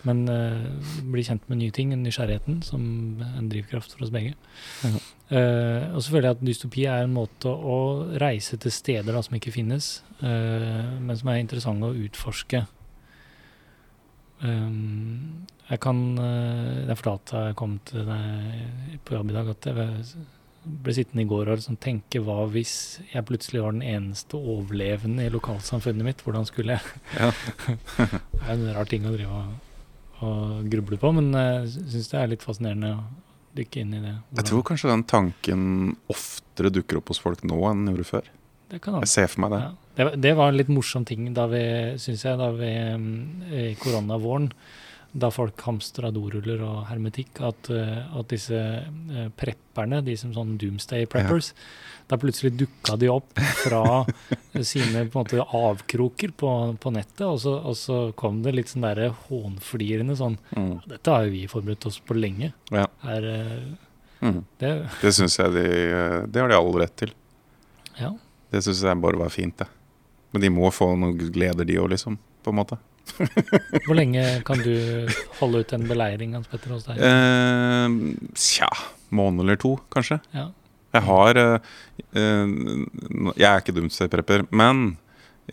men 0.08 0.24
uh, 0.32 0.96
bli 1.12 1.26
kjent 1.26 1.46
med 1.52 1.62
nye 1.62 1.76
ting, 1.76 1.94
nysgjerrigheten, 2.02 2.62
som 2.66 2.82
en 3.28 3.52
drivkraft 3.52 3.94
for 3.94 4.08
oss 4.08 4.14
begge. 4.14 4.38
Mm. 4.86 4.98
Uh, 5.28 5.84
og 5.92 6.00
så 6.02 6.14
føler 6.14 6.30
jeg 6.30 6.38
at 6.38 6.46
dystopi 6.48 6.88
er 6.88 7.04
en 7.04 7.18
måte 7.18 7.52
å 7.52 7.80
reise 8.22 8.60
til 8.62 8.74
steder 8.74 9.12
da, 9.12 9.24
som 9.26 9.36
ikke 9.38 9.56
finnes, 9.56 9.98
uh, 10.24 10.98
men 11.02 11.18
som 11.20 11.34
er 11.34 11.42
interessante 11.44 11.90
å 11.90 12.06
utforske. 12.08 12.64
Um, 14.38 15.48
jeg 15.67 15.79
kan 15.82 15.98
eh, 16.22 16.84
Jeg 16.86 16.98
fortalte 17.00 17.34
da 17.34 17.39
jeg 17.48 17.56
kom 17.58 17.77
til 17.89 18.03
deg 18.06 19.00
på 19.08 19.15
jobb 19.17 19.32
i 19.32 19.36
dag, 19.36 19.48
at 19.50 19.65
jeg 19.67 19.88
ble 20.67 20.94
sittende 20.94 21.24
i 21.24 21.29
går 21.29 21.50
og 21.50 21.58
liksom 21.58 21.77
tenke 21.82 22.22
hva 22.24 22.41
hvis 22.51 22.74
jeg 23.13 23.25
plutselig 23.27 23.63
var 23.63 23.75
den 23.75 23.86
eneste 23.88 24.38
overlevende 24.38 25.25
i 25.25 25.32
lokalsamfunnet 25.34 26.06
mitt? 26.06 26.24
Hvordan 26.25 26.48
skulle 26.48 26.77
jeg 26.77 27.01
Ja. 27.17 27.32
Det 27.98 28.44
er 28.46 28.53
en 28.53 28.67
rar 28.75 28.89
ting 28.91 29.08
å 29.08 29.13
drive 29.15 29.41
og, 29.41 29.56
og 30.27 30.70
gruble 30.72 31.00
på, 31.01 31.12
men 31.17 31.32
jeg 31.34 31.72
syns 31.96 32.12
det 32.13 32.20
er 32.22 32.32
litt 32.36 32.46
fascinerende 32.46 32.94
å 32.94 33.01
dykke 33.58 33.82
inn 33.82 33.96
i 33.98 34.03
det. 34.03 34.13
Jeg 34.38 34.50
tror 34.51 34.63
kanskje 34.70 34.91
den 34.91 35.06
tanken 35.10 35.62
oftere 36.13 36.70
dukker 36.74 37.00
opp 37.01 37.10
hos 37.12 37.22
folk 37.24 37.41
nå 37.48 37.58
enn 37.72 37.86
den 37.88 37.96
gjorde 37.96 38.12
før. 38.12 38.32
det 38.70 38.82
kan 38.84 39.00
Jeg 39.01 39.13
ser 39.15 39.32
for 39.34 39.48
meg 39.48 39.56
det. 39.56 39.63
Ja. 39.65 39.87
Det, 39.98 40.12
det 40.22 40.34
var 40.38 40.51
en 40.51 40.58
litt 40.60 40.70
morsom 40.70 41.06
ting 41.10 41.32
da 41.34 41.48
vi, 41.50 41.63
syns 41.98 42.24
jeg, 42.27 42.38
da 42.38 42.51
vi 42.54 42.70
mm, 42.70 43.16
i 43.50 43.63
koronavåren, 43.82 44.51
da 45.18 45.32
folk 45.34 45.58
hamstra 45.66 46.12
doruller 46.13 46.60
og 46.68 46.84
hermetikk, 46.92 47.39
at, 47.48 47.70
eh, 47.74 48.04
at 48.20 48.27
disse 48.30 48.54
eh, 48.60 49.30
prepperne, 49.39 50.04
de 50.06 50.13
som 50.20 50.34
sånn 50.36 50.51
doomsday 50.62 51.08
preppers, 51.10 51.54
da 52.12 52.20
plutselig 52.22 52.51
dukka 52.60 52.98
de 53.01 53.10
opp 53.10 53.39
fra 53.63 54.04
sine 54.68 55.08
på 55.10 55.18
en 55.18 55.24
måte 55.24 55.42
avkroker 55.58 56.36
på, 56.38 56.51
på 56.84 56.94
nettet, 56.94 57.24
og 57.25 57.39
så, 57.42 57.56
og 57.58 57.75
så 57.80 57.98
kom 58.20 58.44
det 58.46 58.54
litt 58.60 58.70
sånn 58.70 58.86
derre 58.86 59.10
hånflirende 59.27 60.16
sånn 60.20 60.38
Mm. 60.58 60.77
Dette 60.88 61.12
har 61.16 61.25
jo 61.25 61.34
vi 61.34 61.42
forberedt 61.50 61.86
oss 61.89 61.98
på 62.06 62.16
lenge. 62.18 62.51
Ja. 62.72 62.86
Er, 63.04 63.27
eh, 63.34 63.68
Mm. 64.22 64.39
det, 64.58 64.70
Det 65.01 65.12
syns 65.13 65.36
jeg 65.38 65.51
de 65.54 65.63
eh, 65.70 66.24
Det 66.25 66.42
har 66.42 66.50
de 66.50 66.56
all 66.58 66.72
rett 66.82 66.96
til. 66.98 67.12
ja. 68.00 68.10
Det 68.50 68.63
syns 68.66 68.80
jeg 68.82 68.98
bare 69.04 69.20
var 69.20 69.30
fint, 69.30 69.58
det. 69.60 69.68
Men 70.31 70.43
de 70.43 70.51
må 70.53 70.69
få 70.75 70.91
noen 71.00 71.17
gleder, 71.34 71.67
de 71.67 71.79
òg, 71.79 71.91
liksom. 71.96 72.17
På 72.43 72.53
en 72.53 72.60
måte. 72.60 72.77
Hvor 73.86 73.96
lenge 73.96 74.24
kan 74.48 74.60
du 74.60 75.07
holde 75.39 75.63
ut 75.63 75.74
en 75.75 75.88
beleiring, 75.88 76.36
Hans 76.36 76.50
Petter, 76.51 76.74
hos 76.75 76.86
deg? 76.88 77.00
Eh, 77.00 77.98
Tja, 78.36 78.69
måned 79.15 79.46
eller 79.46 79.60
to, 79.62 79.77
kanskje. 79.93 80.19
Ja. 80.36 80.50
Jeg 80.96 81.03
har 81.03 81.38
eh, 81.41 81.74
eh, 82.15 82.55
Jeg 83.36 83.48
er 83.50 83.62
ikke 83.62 83.75
dumstøyprepper, 83.75 84.48
men 84.55 84.98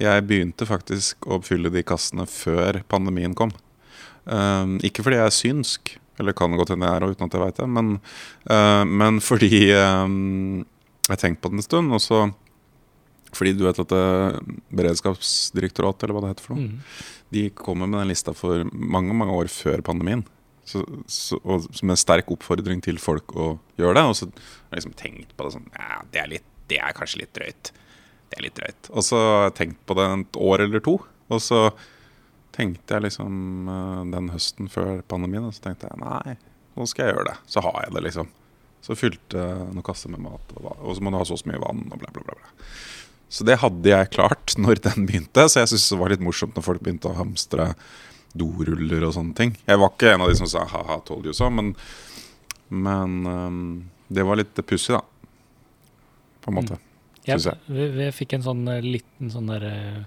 jeg 0.01 0.25
begynte 0.27 0.67
faktisk 0.67 1.27
å 1.31 1.39
fylle 1.47 1.71
de 1.71 1.85
kassene 1.87 2.27
før 2.31 2.81
pandemien 2.91 3.35
kom. 3.39 3.53
Eh, 4.27 4.79
ikke 4.91 5.05
fordi 5.07 5.21
jeg 5.21 5.31
er 5.31 5.37
synsk, 5.39 5.95
eller 6.23 6.37
kan 6.39 6.55
godt 6.59 6.75
hende 6.75 6.89
jeg 6.91 7.01
er 7.01 7.15
uten 7.15 7.27
at 7.29 7.35
jeg 7.35 7.43
veit 7.43 7.61
det, 7.61 7.69
men, 7.71 7.93
eh, 8.51 8.85
men 8.87 9.21
fordi 9.23 9.53
eh, 9.71 10.15
jeg 11.05 11.13
har 11.13 11.21
tenkt 11.21 11.43
på 11.43 11.51
det 11.53 11.61
en 11.61 11.67
stund. 11.67 11.95
Og 11.95 12.03
så 12.03 12.25
fordi 13.37 13.53
du 13.59 13.65
vet 13.67 13.79
at 13.83 13.93
eh, 13.95 14.39
Beredskapsdirektoratet, 14.75 16.05
eller 16.07 16.17
hva 16.17 16.23
det 16.27 16.33
heter 16.35 16.47
for 16.49 16.57
noe, 16.57 16.65
Mm. 16.69 16.79
de 17.35 17.43
kommer 17.51 17.87
med 17.91 18.01
den 18.01 18.09
lista 18.13 18.33
for 18.35 18.65
mange 18.73 19.15
mange 19.15 19.33
år 19.35 19.49
før 19.51 19.83
pandemien. 19.83 20.25
Så, 20.65 20.81
så, 21.07 21.37
og 21.45 21.67
Som 21.77 21.91
en 21.93 21.97
sterk 22.01 22.31
oppfordring 22.33 22.81
til 22.83 22.97
folk 22.97 23.35
å 23.37 23.59
gjøre 23.77 23.95
det. 23.99 24.05
Og 24.09 24.15
så 24.17 24.29
har 24.31 24.71
jeg 24.73 24.79
liksom 24.81 24.95
tenkt 24.97 25.35
på 25.37 25.45
det 25.45 25.53
sånn 25.59 25.67
Ja, 25.77 25.99
det 26.13 26.21
er, 26.23 26.29
litt, 26.29 26.47
det 26.69 26.79
er 26.81 26.93
kanskje 26.97 27.21
litt 27.21 27.35
drøyt. 27.37 27.73
Det 28.31 28.39
er 28.39 28.43
litt 28.47 28.55
drøyt. 28.57 28.89
Og 28.95 29.05
så 29.05 29.19
har 29.21 29.43
jeg 29.51 29.55
tenkt 29.59 29.83
på 29.87 29.95
det 29.99 30.07
et 30.15 30.39
år 30.41 30.65
eller 30.65 30.81
to. 30.81 30.95
Og 31.29 31.41
så 31.45 31.67
tenkte 32.55 32.95
jeg 32.97 33.03
liksom 33.11 33.69
eh, 33.69 34.05
den 34.15 34.31
høsten 34.33 34.71
før 34.73 35.03
pandemien, 35.11 35.45
og 35.45 35.53
så 35.57 35.67
tenkte 35.69 35.91
jeg 35.91 36.01
nei, 36.01 36.37
nå 36.79 36.87
skal 36.89 37.07
jeg 37.11 37.15
gjøre 37.17 37.29
det. 37.33 37.37
Så 37.51 37.61
har 37.67 37.83
jeg 37.85 37.95
det, 37.99 38.03
liksom. 38.09 38.29
Så 38.85 38.97
fylte 39.01 39.45
noen 39.73 39.83
kasser 39.85 40.11
med 40.13 40.21
mat, 40.25 40.51
og, 40.61 40.71
og 40.81 40.97
så 40.97 41.03
må 41.05 41.11
du 41.13 41.17
ha 41.19 41.25
så 41.29 41.37
så 41.41 41.49
mye 41.49 41.61
vann, 41.63 41.85
og 41.91 41.99
bla, 42.03 42.11
bla, 42.15 42.23
bla. 42.29 42.53
Så 43.35 43.47
det 43.47 43.59
hadde 43.65 43.91
jeg 43.91 44.13
klart 44.15 44.55
når 44.65 44.83
den 44.85 45.09
begynte, 45.09 45.49
så 45.49 45.63
jeg 45.63 45.73
syntes 45.73 45.91
det 45.91 46.01
var 46.03 46.15
litt 46.15 46.25
morsomt 46.25 46.55
når 46.59 46.69
folk 46.69 46.85
begynte 46.85 47.11
å 47.11 47.19
hamstre 47.19 47.73
doruller 48.35 49.07
og 49.07 49.15
sånne 49.15 49.35
ting. 49.39 49.53
Jeg 49.67 49.81
var 49.81 49.93
ikke 49.93 50.15
en 50.15 50.25
av 50.25 50.31
de 50.31 50.39
som 50.39 50.51
sa 50.51 50.65
ha-ha, 50.71 50.99
told 51.07 51.27
you 51.29 51.35
so, 51.37 51.51
men, 51.55 51.75
men 52.71 53.21
um, 53.27 53.61
det 54.11 54.25
var 54.27 54.41
litt 54.41 54.59
pussig, 54.67 54.97
da. 54.97 55.03
På 56.43 56.51
en 56.51 56.59
måte. 56.59 56.81
Ja, 57.25 57.39
Synes 57.39 57.47
jeg. 57.53 57.77
vi, 57.77 57.87
vi 57.95 58.09
fikk 58.13 58.35
en 58.37 58.45
sånn 58.45 58.67
eh, 58.69 58.85
liten 58.85 59.31
sånn 59.33 59.47
der 59.49 59.63
eh, 59.65 60.01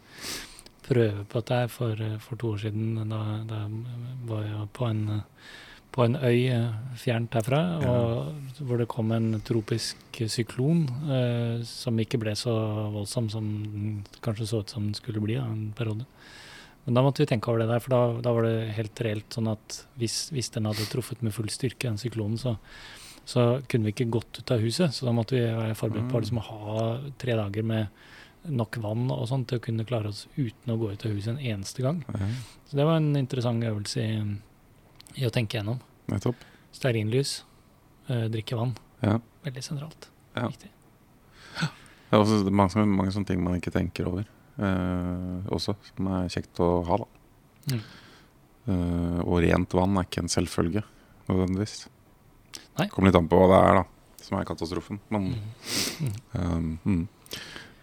prøve 0.85 1.23
på 1.25 1.41
dette 1.41 1.71
for, 1.73 2.03
eh, 2.03 2.19
for 2.21 2.37
to 2.37 2.51
år 2.53 2.59
siden. 2.67 2.99
Da, 3.09 3.21
da 3.49 3.63
var 4.29 4.43
jeg 4.45 4.67
på 4.77 4.85
en, 4.85 5.01
på 5.97 6.05
en 6.05 6.15
øy 6.21 6.43
eh, 6.53 6.73
fjernt 7.01 7.33
herfra, 7.33 7.59
og 7.89 8.59
hvor 8.61 8.77
det 8.77 8.85
kom 8.91 9.09
en 9.15 9.39
tropisk 9.45 10.19
syklon 10.29 10.83
eh, 11.09 11.63
som 11.65 11.97
ikke 11.99 12.19
ble 12.21 12.35
så 12.37 12.53
voldsom 12.93 13.31
som 13.33 13.47
den 13.73 13.95
kanskje 14.21 14.45
så 14.51 14.61
ut 14.61 14.73
som 14.73 14.85
den 14.91 14.97
skulle 14.97 15.23
bli 15.23 15.39
da, 15.39 15.47
en 15.49 15.71
periode. 15.77 16.05
Men 16.85 16.95
da 16.95 17.01
måtte 17.03 17.19
vi 17.23 17.27
tenke 17.27 17.49
over 17.51 17.59
det 17.65 17.67
der, 17.71 17.81
for 17.83 17.91
da, 17.95 18.01
da 18.23 18.31
var 18.37 18.45
det 18.47 18.69
helt 18.77 19.01
reelt 19.03 19.33
sånn 19.35 19.49
at 19.51 19.81
hvis, 19.99 20.29
hvis 20.31 20.53
den 20.55 20.69
hadde 20.69 20.85
truffet 20.87 21.25
med 21.25 21.33
full 21.35 21.49
styrke, 21.51 21.89
den 21.89 21.97
syklonen, 21.99 22.37
så, 22.39 22.53
så 23.27 23.47
kunne 23.67 23.89
vi 23.89 23.95
ikke 23.97 24.07
gått 24.13 24.39
ut 24.39 24.53
av 24.55 24.61
huset. 24.63 24.93
Så 24.95 25.03
da 25.09 25.11
måtte 25.17 25.35
vi 25.35 25.41
være 25.49 25.75
forberedt 25.75 26.07
på 26.13 26.21
Mm. 26.21 26.23
liksom, 26.23 26.39
å 26.39 26.45
ha 26.47 26.85
tre 27.19 27.35
dager 27.35 27.65
med 27.67 27.87
nok 28.47 28.77
vann 28.79 29.09
og 29.11 29.25
sånt 29.27 29.49
til 29.49 29.59
å 29.59 29.65
kunne 29.65 29.83
klare 29.83 30.13
oss 30.13 30.27
uten 30.37 30.71
å 30.71 30.77
gå 30.79 30.93
ut 30.93 31.03
av 31.03 31.11
huset 31.11 31.33
en 31.33 31.41
eneste 31.57 31.83
gang. 31.83 31.99
Så 32.69 32.77
det 32.79 32.85
var 32.87 33.01
en 33.01 33.15
interessant 33.19 33.65
øvelse 33.67 33.99
i, 34.05 34.21
i 35.17 35.25
å 35.27 35.31
tenke 35.33 35.57
gjennom. 35.59 35.79
nettopp. 36.07 36.35
Stearinlys, 36.71 37.43
eh, 38.09 38.27
drikke 38.31 38.55
vann. 38.59 38.75
Ja. 39.01 39.17
Veldig 39.43 39.63
sentralt. 39.65 40.07
Ja. 40.35 40.47
Viktig. 40.47 40.69
Det 41.57 42.15
er 42.15 42.21
også 42.23 42.51
mange, 42.53 42.85
mange 42.87 43.11
sånne 43.11 43.27
ting 43.27 43.41
man 43.43 43.57
ikke 43.59 43.73
tenker 43.73 44.07
over 44.07 44.21
eh, 44.23 45.49
også, 45.51 45.73
som 45.89 46.07
er 46.15 46.29
kjekt 46.31 46.61
å 46.63 46.69
ha. 46.87 46.97
da. 47.01 47.07
Mm. 47.73 47.81
Eh, 48.67 49.19
og 49.25 49.41
rent 49.43 49.73
vann 49.75 49.97
er 49.99 50.07
ikke 50.07 50.23
en 50.23 50.31
selvfølge, 50.31 50.83
nødvendigvis. 51.27 51.87
Nei. 52.79 52.87
Kommer 52.93 53.09
litt 53.11 53.19
an 53.19 53.27
på 53.31 53.39
hva 53.41 53.47
det 53.51 53.59
er, 53.69 53.79
da, 53.81 54.23
som 54.23 54.37
er 54.39 54.45
katastrofen. 54.47 54.99
Men 55.09 55.29
Mm. 55.99 56.13
um, 56.33 56.79
mm. 56.85 57.07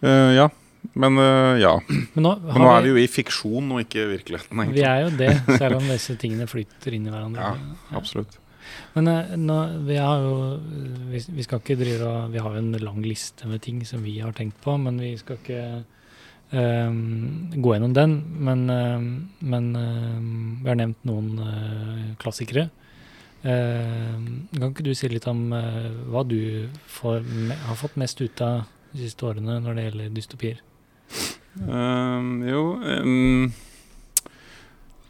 Eh, 0.01 0.35
Ja. 0.35 0.49
Men 0.93 1.19
uh, 1.19 1.57
ja. 1.59 1.73
Men 2.15 2.27
nå, 2.27 2.33
Men 2.45 2.63
nå 2.63 2.71
er 2.71 2.85
vi 2.85 2.93
jo 2.93 3.03
i 3.03 3.09
fiksjon 3.11 3.75
og 3.75 3.83
ikke 3.83 4.03
i 4.03 4.09
virkeligheten, 4.15 4.73
Vi 4.75 4.85
er 4.85 5.05
jo 5.05 5.13
det, 5.17 5.33
selv 5.59 5.81
om 5.81 5.87
disse 5.89 6.17
tingene 6.21 6.47
flyter 6.49 6.95
inn 6.95 7.07
i 7.09 7.13
hverandre. 7.13 7.53
Ja, 7.55 7.77
Absolutt. 7.97 8.39
Men 8.95 9.07
eh, 9.07 9.33
nå, 9.39 9.57
vi 9.87 9.97
har 9.99 10.23
jo 10.23 10.35
vi, 11.11 11.21
vi 11.37 11.45
skal 11.45 11.61
ikke 11.61 11.77
drive 11.79 12.07
og 12.09 12.31
Vi 12.33 12.41
har 12.41 12.55
jo 12.55 12.63
en 12.63 12.79
lang 12.81 13.01
liste 13.05 13.49
med 13.49 13.63
ting 13.65 13.83
som 13.87 14.03
vi 14.05 14.17
har 14.19 14.35
tenkt 14.37 14.57
på, 14.63 14.77
men 14.81 14.97
vi 15.01 15.13
skal 15.19 15.39
ikke 15.39 15.61
um, 16.55 17.51
gå 17.53 17.75
gjennom 17.75 17.93
den. 17.95 18.17
Men, 18.47 18.65
um, 18.69 19.09
men 19.39 19.69
um, 19.75 20.31
vi 20.63 20.71
har 20.71 20.79
nevnt 20.79 21.07
noen 21.07 21.31
uh, 21.41 22.13
klassikere. 22.21 22.69
Uh, 23.45 24.17
kan 24.55 24.71
ikke 24.71 24.87
du 24.87 24.93
si 24.97 25.09
litt 25.11 25.27
om 25.29 25.47
uh, 25.53 25.91
hva 26.09 26.25
du 26.25 26.39
får, 26.89 27.21
har 27.67 27.77
fått 27.79 27.99
mest 28.01 28.21
ut 28.23 28.41
av 28.41 28.63
de 28.95 29.03
siste 29.03 29.27
årene 29.27 29.59
når 29.61 29.77
det 29.77 29.89
gjelder 29.89 30.15
dystopier? 30.15 30.63
Um, 31.55 32.43
jo 32.43 32.61
um, 32.83 33.51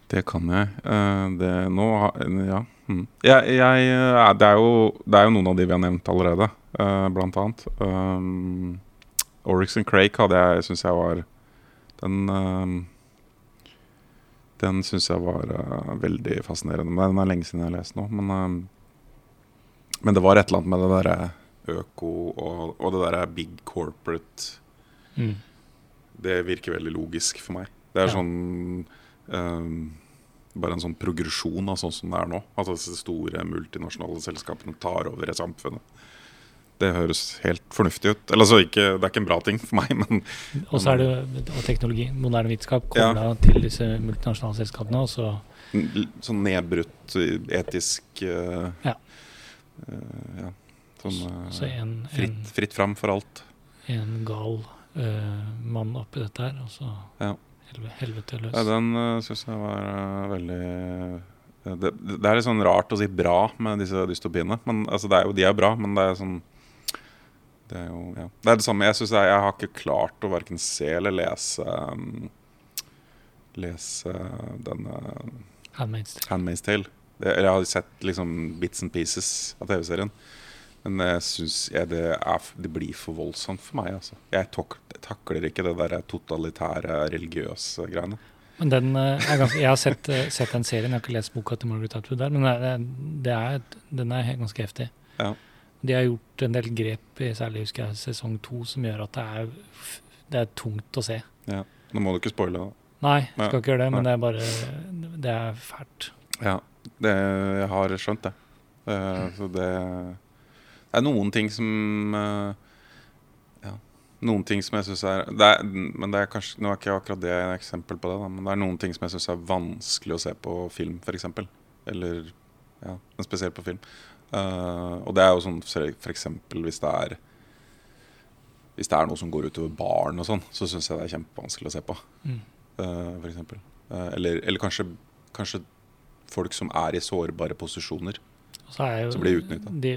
Det 0.08 0.22
kan 0.30 0.50
jeg. 0.50 0.70
Uh, 0.86 1.28
det 1.40 1.54
nå 1.74 1.90
Ja. 2.46 2.64
Mm. 2.86 3.08
Jeg, 3.25 3.56
jeg, 3.58 3.86
uh, 3.98 4.34
det, 4.38 4.46
er 4.46 4.60
jo, 4.62 4.74
det 5.10 5.18
er 5.18 5.25
jo 5.25 5.32
noen 5.34 5.48
av 5.50 5.56
de 5.58 5.66
vi 5.66 5.74
har 5.74 5.80
nevnt 5.82 6.10
allerede, 6.12 6.52
uh, 6.78 7.08
blant 7.10 7.38
annet. 7.42 7.64
Um, 7.82 8.75
Oryx 9.50 9.74
and 9.80 9.88
Crake 9.90 10.22
hadde 10.22 10.38
jeg, 10.38 10.68
syns 10.68 10.86
jeg 10.86 10.94
var 10.94 11.24
Den 12.04 12.30
um, 12.30 12.75
Den 14.62 14.84
syns 14.86 15.10
jeg 15.10 15.18
var 15.24 15.50
uh, 15.50 15.96
veldig 15.98 16.44
fascinerende. 16.46 16.94
Den 16.94 17.24
er 17.24 17.32
lenge 17.32 17.50
siden 17.50 17.64
jeg 17.64 17.72
har 17.72 17.78
lest 17.80 17.98
nå. 17.98 18.06
Men, 18.14 18.30
um, 18.30 18.62
men 20.06 20.14
det 20.14 20.22
var 20.22 20.38
et 20.38 20.46
eller 20.46 20.62
annet 20.62 20.74
med 20.75 20.86
det 20.86 20.94
derre 20.94 21.18
øko 21.66 22.14
og, 22.38 22.75
og 22.78 22.94
det 22.94 23.02
derre 23.08 23.25
big 23.34 23.58
corporate 23.66 24.62
Mm. 25.16 25.36
Det 26.22 26.41
virker 26.48 26.77
veldig 26.77 26.93
logisk 26.95 27.39
for 27.43 27.60
meg. 27.60 27.67
Det 27.93 28.03
er 28.03 28.07
Ja. 28.07 28.13
sånn 28.17 28.86
um, 29.27 29.93
Bare 30.55 30.72
en 30.72 30.79
sånn 30.79 30.95
progresjon 30.95 31.67
av 31.67 31.75
sånn 31.75 31.91
som 31.91 32.12
det 32.13 32.19
er 32.22 32.27
nå. 32.31 32.38
At 32.55 32.69
disse 32.69 32.95
store 32.95 33.43
multinasjonale 33.43 34.22
selskapene 34.24 34.77
tar 34.79 35.10
over 35.12 35.28
i 35.28 35.34
samfunnet. 35.36 35.82
Det 36.80 36.93
høres 36.95 37.39
helt 37.43 37.63
fornuftig 37.75 38.13
ut. 38.13 38.32
Eller 38.32 38.43
altså, 38.45 38.62
ikke, 38.63 38.86
det 38.95 39.04
er 39.04 39.12
ikke 39.12 39.19
en 39.23 39.28
bra 39.28 39.39
ting 39.43 39.60
for 39.60 39.75
meg, 39.82 39.91
men 40.06 40.21
Og 40.71 40.80
så 40.80 40.93
er 40.93 41.01
det 41.01 41.08
jo 41.10 41.65
teknologi, 41.67 42.08
moderne 42.12 42.51
vitenskap, 42.54 42.88
Ja. 42.95 43.34
til 43.43 43.62
disse 43.67 43.84
multinasjonale 43.99 44.56
selskapene. 44.62 45.04
Og 45.04 45.10
så 45.12 45.34
sånn 46.23 46.43
nedbrutt 46.45 47.15
eh, 47.19 47.36
etisk 47.60 48.23
uh, 48.23 48.71
Ja. 48.86 48.95
Uh, 49.91 50.39
ja. 50.39 50.54
Sånn 51.04 51.19
uh, 51.28 51.49
så 51.51 51.67
en, 51.67 52.08
fritt, 52.13 52.32
en, 52.32 52.47
fritt 52.47 52.73
fram 52.73 52.95
for 52.95 53.12
alt. 53.12 53.43
en 53.91 54.23
gal 54.25 54.62
mann 54.95 55.95
oppi 55.99 56.21
dette 56.23 56.43
her, 56.43 56.58
og 56.63 56.69
så 56.71 56.88
Ja. 57.19 57.36
helvete 57.99 58.39
løs. 58.39 58.53
Ja, 58.53 58.63
den 58.63 58.95
uh, 58.95 59.21
syns 59.25 59.45
jeg 59.45 59.58
var 59.60 59.79
eh, 59.81 60.27
veldig 60.31 60.60
eh, 61.65 61.77
det, 61.81 61.91
det 62.21 62.29
er 62.29 62.38
litt 62.38 62.45
sånn 62.45 62.63
rart 62.63 62.93
å 62.93 62.99
si 62.99 63.08
bra 63.10 63.51
med 63.58 63.81
disse 63.81 64.05
dystopiene. 64.08 64.60
Men, 64.69 64.86
altså, 64.86 65.10
det 65.10 65.17
er 65.17 65.25
jo, 65.25 65.34
de 65.34 65.47
er 65.47 65.58
bra, 65.58 65.73
men 65.75 65.95
det 65.97 66.03
er 66.05 66.19
sånn 66.19 66.36
Det 67.65 67.79
er 67.79 67.88
jo 67.89 68.01
ja. 68.13 68.27
Det 68.45 68.51
er 68.51 68.60
det 68.62 68.67
samme. 68.67 68.86
Jeg 68.86 68.99
jeg, 69.01 69.29
jeg 69.31 69.41
har 69.41 69.53
ikke 69.55 69.81
klart 69.81 70.27
å 70.27 70.29
verken 70.29 70.62
se 70.62 70.91
eller 70.93 71.12
lese 71.12 71.65
um, 71.65 72.29
Lese 73.58 74.13
denne 74.62 74.99
Handmaid's 75.79 76.13
Tale. 76.13 76.29
Handmaid's 76.29 76.62
Tale. 76.62 76.86
Det, 77.17 77.31
eller 77.31 77.47
jeg 77.49 77.58
har 77.58 77.67
sett 77.71 78.03
liksom 78.05 78.60
bits 78.60 78.84
and 78.84 78.93
pieces 78.93 79.29
av 79.60 79.71
TV-serien. 79.71 80.12
Men 80.86 81.08
jeg 81.15 81.26
syns 81.26 81.58
det, 81.89 82.04
det 82.62 82.69
blir 82.71 82.93
for 82.98 83.17
voldsomt 83.17 83.62
for 83.63 83.80
meg. 83.82 83.95
Altså. 83.98 84.17
Jeg 84.34 84.52
tok, 84.54 84.78
takler 85.02 85.48
ikke 85.50 85.65
det 85.65 85.74
der 85.80 85.98
totalitære, 86.06 87.00
religiøse 87.13 87.88
greiene. 87.89 88.19
Men 88.60 88.71
den 88.71 88.93
eh, 88.95 89.26
er 89.32 89.39
ganske, 89.41 89.60
Jeg 89.60 89.67
har 89.67 89.80
sett, 89.80 90.10
eh, 90.10 90.30
sett 90.32 90.54
den 90.56 90.63
serien, 90.63 90.93
jeg 90.93 91.00
har 91.00 91.04
ikke 91.04 91.17
lest 91.17 91.34
boka 91.34 91.58
til 91.60 91.71
Margaret 91.71 91.98
Atwood 91.98 92.21
der, 92.21 92.32
men 92.32 92.45
det 92.45 92.54
er, 92.54 92.86
det 93.26 93.34
er, 93.36 93.82
den 94.02 94.13
er 94.15 94.32
ganske 94.39 94.63
heftig. 94.63 94.88
Ja. 95.17 95.34
De 95.86 95.93
har 95.93 96.06
gjort 96.08 96.45
en 96.45 96.56
del 96.56 96.69
grep 96.78 97.21
i 97.21 97.34
særlig 97.36 97.65
husker 97.65 97.89
jeg, 97.89 98.00
sesong 98.00 98.38
to 98.45 98.63
som 98.67 98.86
gjør 98.88 99.06
at 99.06 99.17
det 99.17 99.26
er, 99.39 99.52
det 100.32 100.41
er 100.41 100.54
tungt 100.58 101.02
å 101.02 101.04
se. 101.06 101.19
Ja. 101.52 101.63
Nå 101.93 102.04
må 102.04 102.13
du 102.13 102.21
ikke 102.21 102.34
spoile. 102.34 102.62
det. 102.62 102.86
Nei, 103.06 103.19
jeg 103.26 103.50
skal 103.50 103.60
ikke 103.60 103.74
gjøre 103.74 103.84
det, 103.84 103.91
men 103.93 104.02
nei. 104.02 104.08
det 104.08 104.13
er 104.13 104.24
bare 104.24 105.12
Det 105.26 105.34
er 105.34 105.60
fælt. 105.67 106.10
Ja, 106.41 106.56
det, 107.04 107.13
jeg 107.60 107.67
har 107.74 107.98
skjønt 108.02 108.26
det. 108.26 108.34
Eh, 108.86 109.26
så 109.36 109.50
det 109.52 109.69
Det 110.95 111.01
er 111.01 111.08
noen 111.10 111.31
ting 111.36 111.51
som 111.51 112.15
eh, 112.15 112.55
Ja. 113.65 113.73
Noen 114.29 114.45
ting 114.47 114.63
som 114.63 114.77
jeg 114.79 114.88
syns 114.88 115.03
er, 115.12 115.25
er 115.27 115.63
Men 115.67 116.13
det 116.13 116.21
er 116.21 116.31
kanskje 116.31 116.63
Nå 116.63 116.71
er 116.71 116.79
ikke 116.79 116.95
akkurat 116.95 117.21
det 117.21 117.34
et 117.36 117.58
eksempel 117.58 117.99
på 117.99 118.12
det, 118.12 118.17
da, 118.21 118.31
men 118.31 118.47
det 118.47 118.55
er 118.55 118.62
noen 118.63 118.79
ting 118.79 118.95
som 118.95 119.03
jeg 119.05 119.15
syns 119.17 119.29
er 119.34 119.45
vanskelig 119.51 120.15
å 120.15 120.23
se 120.23 120.34
på 120.47 120.58
film, 120.71 120.97
f.eks. 121.03 121.27
Eller 121.91 122.31
ja, 122.86 122.95
spesielt 123.25 123.55
på 123.58 123.65
film. 123.65 123.79
Uh, 124.31 125.03
og 125.05 125.13
det 125.15 125.23
er 125.23 125.36
jo 125.36 125.43
sånn 125.45 125.62
f.eks. 125.62 126.25
hvis 126.49 126.81
det 126.81 126.91
er 126.91 127.13
Hvis 128.75 128.89
det 128.91 128.97
er 128.97 129.08
noe 129.08 129.19
som 129.19 129.29
går 129.31 129.51
utover 129.51 129.69
barn 129.77 130.19
og 130.19 130.27
sånn, 130.27 130.43
så 130.51 130.67
syns 130.67 130.89
jeg 130.89 130.97
det 130.97 131.05
er 131.05 131.15
kjempevanskelig 131.17 131.71
å 131.71 131.77
se 131.77 131.86
på 131.86 131.97
Mm. 132.25 132.41
Uh, 132.75 133.15
for 133.21 133.29
eksempel. 133.29 133.60
Eh, 133.88 134.08
eller, 134.17 134.41
eller 134.43 134.60
kanskje, 134.60 134.88
kanskje 135.31 135.62
folk 136.31 136.53
som 136.58 136.71
er 136.75 136.97
i 136.97 137.03
sårbare 137.03 137.55
posisjoner. 137.58 138.17
Jo 138.67 139.12
Som 139.12 139.21
blir 139.21 139.38
utnyttet. 139.41 139.82
de, 139.82 139.91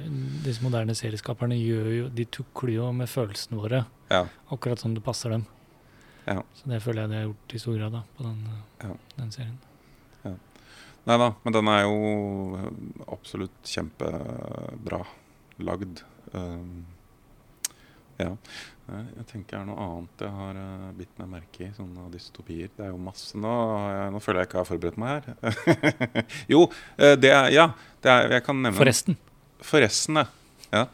Disse 0.45 0.63
moderne 0.63 0.95
serieskaperne 0.95 1.57
gjør 1.57 1.87
jo 1.97 2.09
De 2.15 2.25
tukler 2.25 2.75
jo 2.75 2.93
med 2.93 3.09
følelsene 3.09 3.57
våre, 3.61 3.85
Ja, 4.11 4.27
akkurat 4.53 4.79
som 4.79 4.95
det 4.95 5.03
passer 5.05 5.31
dem. 5.31 5.47
Ja. 6.27 6.43
Så 6.55 6.69
det 6.69 6.83
føler 6.85 7.03
jeg 7.03 7.11
de 7.11 7.17
har 7.17 7.25
gjort 7.31 7.55
i 7.55 7.59
stor 7.59 7.79
grad 7.79 7.93
da, 7.93 8.03
på 8.17 8.23
den, 8.25 8.45
Ja. 8.85 8.95
den 9.17 9.31
serien. 9.33 9.59
Nei 11.09 11.17
da, 11.17 11.31
men 11.45 11.53
den 11.55 11.69
er 11.73 11.83
jo 11.87 12.59
absolutt 13.09 13.63
kjempebra 13.65 14.99
lagd. 15.65 16.03
Um, 16.35 16.85
ja. 18.19 18.33
Jeg 18.89 19.27
tenker 19.29 19.53
det 19.53 19.59
er 19.61 19.67
noe 19.69 19.85
annet 19.85 20.23
jeg 20.25 20.33
har 20.33 20.57
uh, 20.57 20.85
bitt 20.97 21.19
meg 21.21 21.29
merke 21.35 21.67
i, 21.67 21.69
sånne 21.77 22.07
dystopier. 22.09 22.71
Det 22.73 22.87
er 22.87 22.95
jo 22.95 23.01
masse 23.05 23.37
Nå, 23.37 23.53
nå 24.15 24.21
føler 24.25 24.41
jeg 24.41 24.49
ikke 24.49 24.57
jeg 24.57 24.65
har 24.65 24.69
forberedt 24.71 25.01
meg 25.03 25.27
her. 25.29 26.25
jo, 26.55 26.63
eh, 26.97 27.13
det 27.21 27.33
er 27.35 27.51
Ja, 27.53 27.67
det 28.05 28.15
er, 28.15 28.33
jeg 28.39 28.45
kan 28.47 28.63
nevne 28.65 28.79
Forresten. 28.81 29.19
Forresten, 29.61 30.23
ja. 30.23 30.25
ja. 30.73 30.85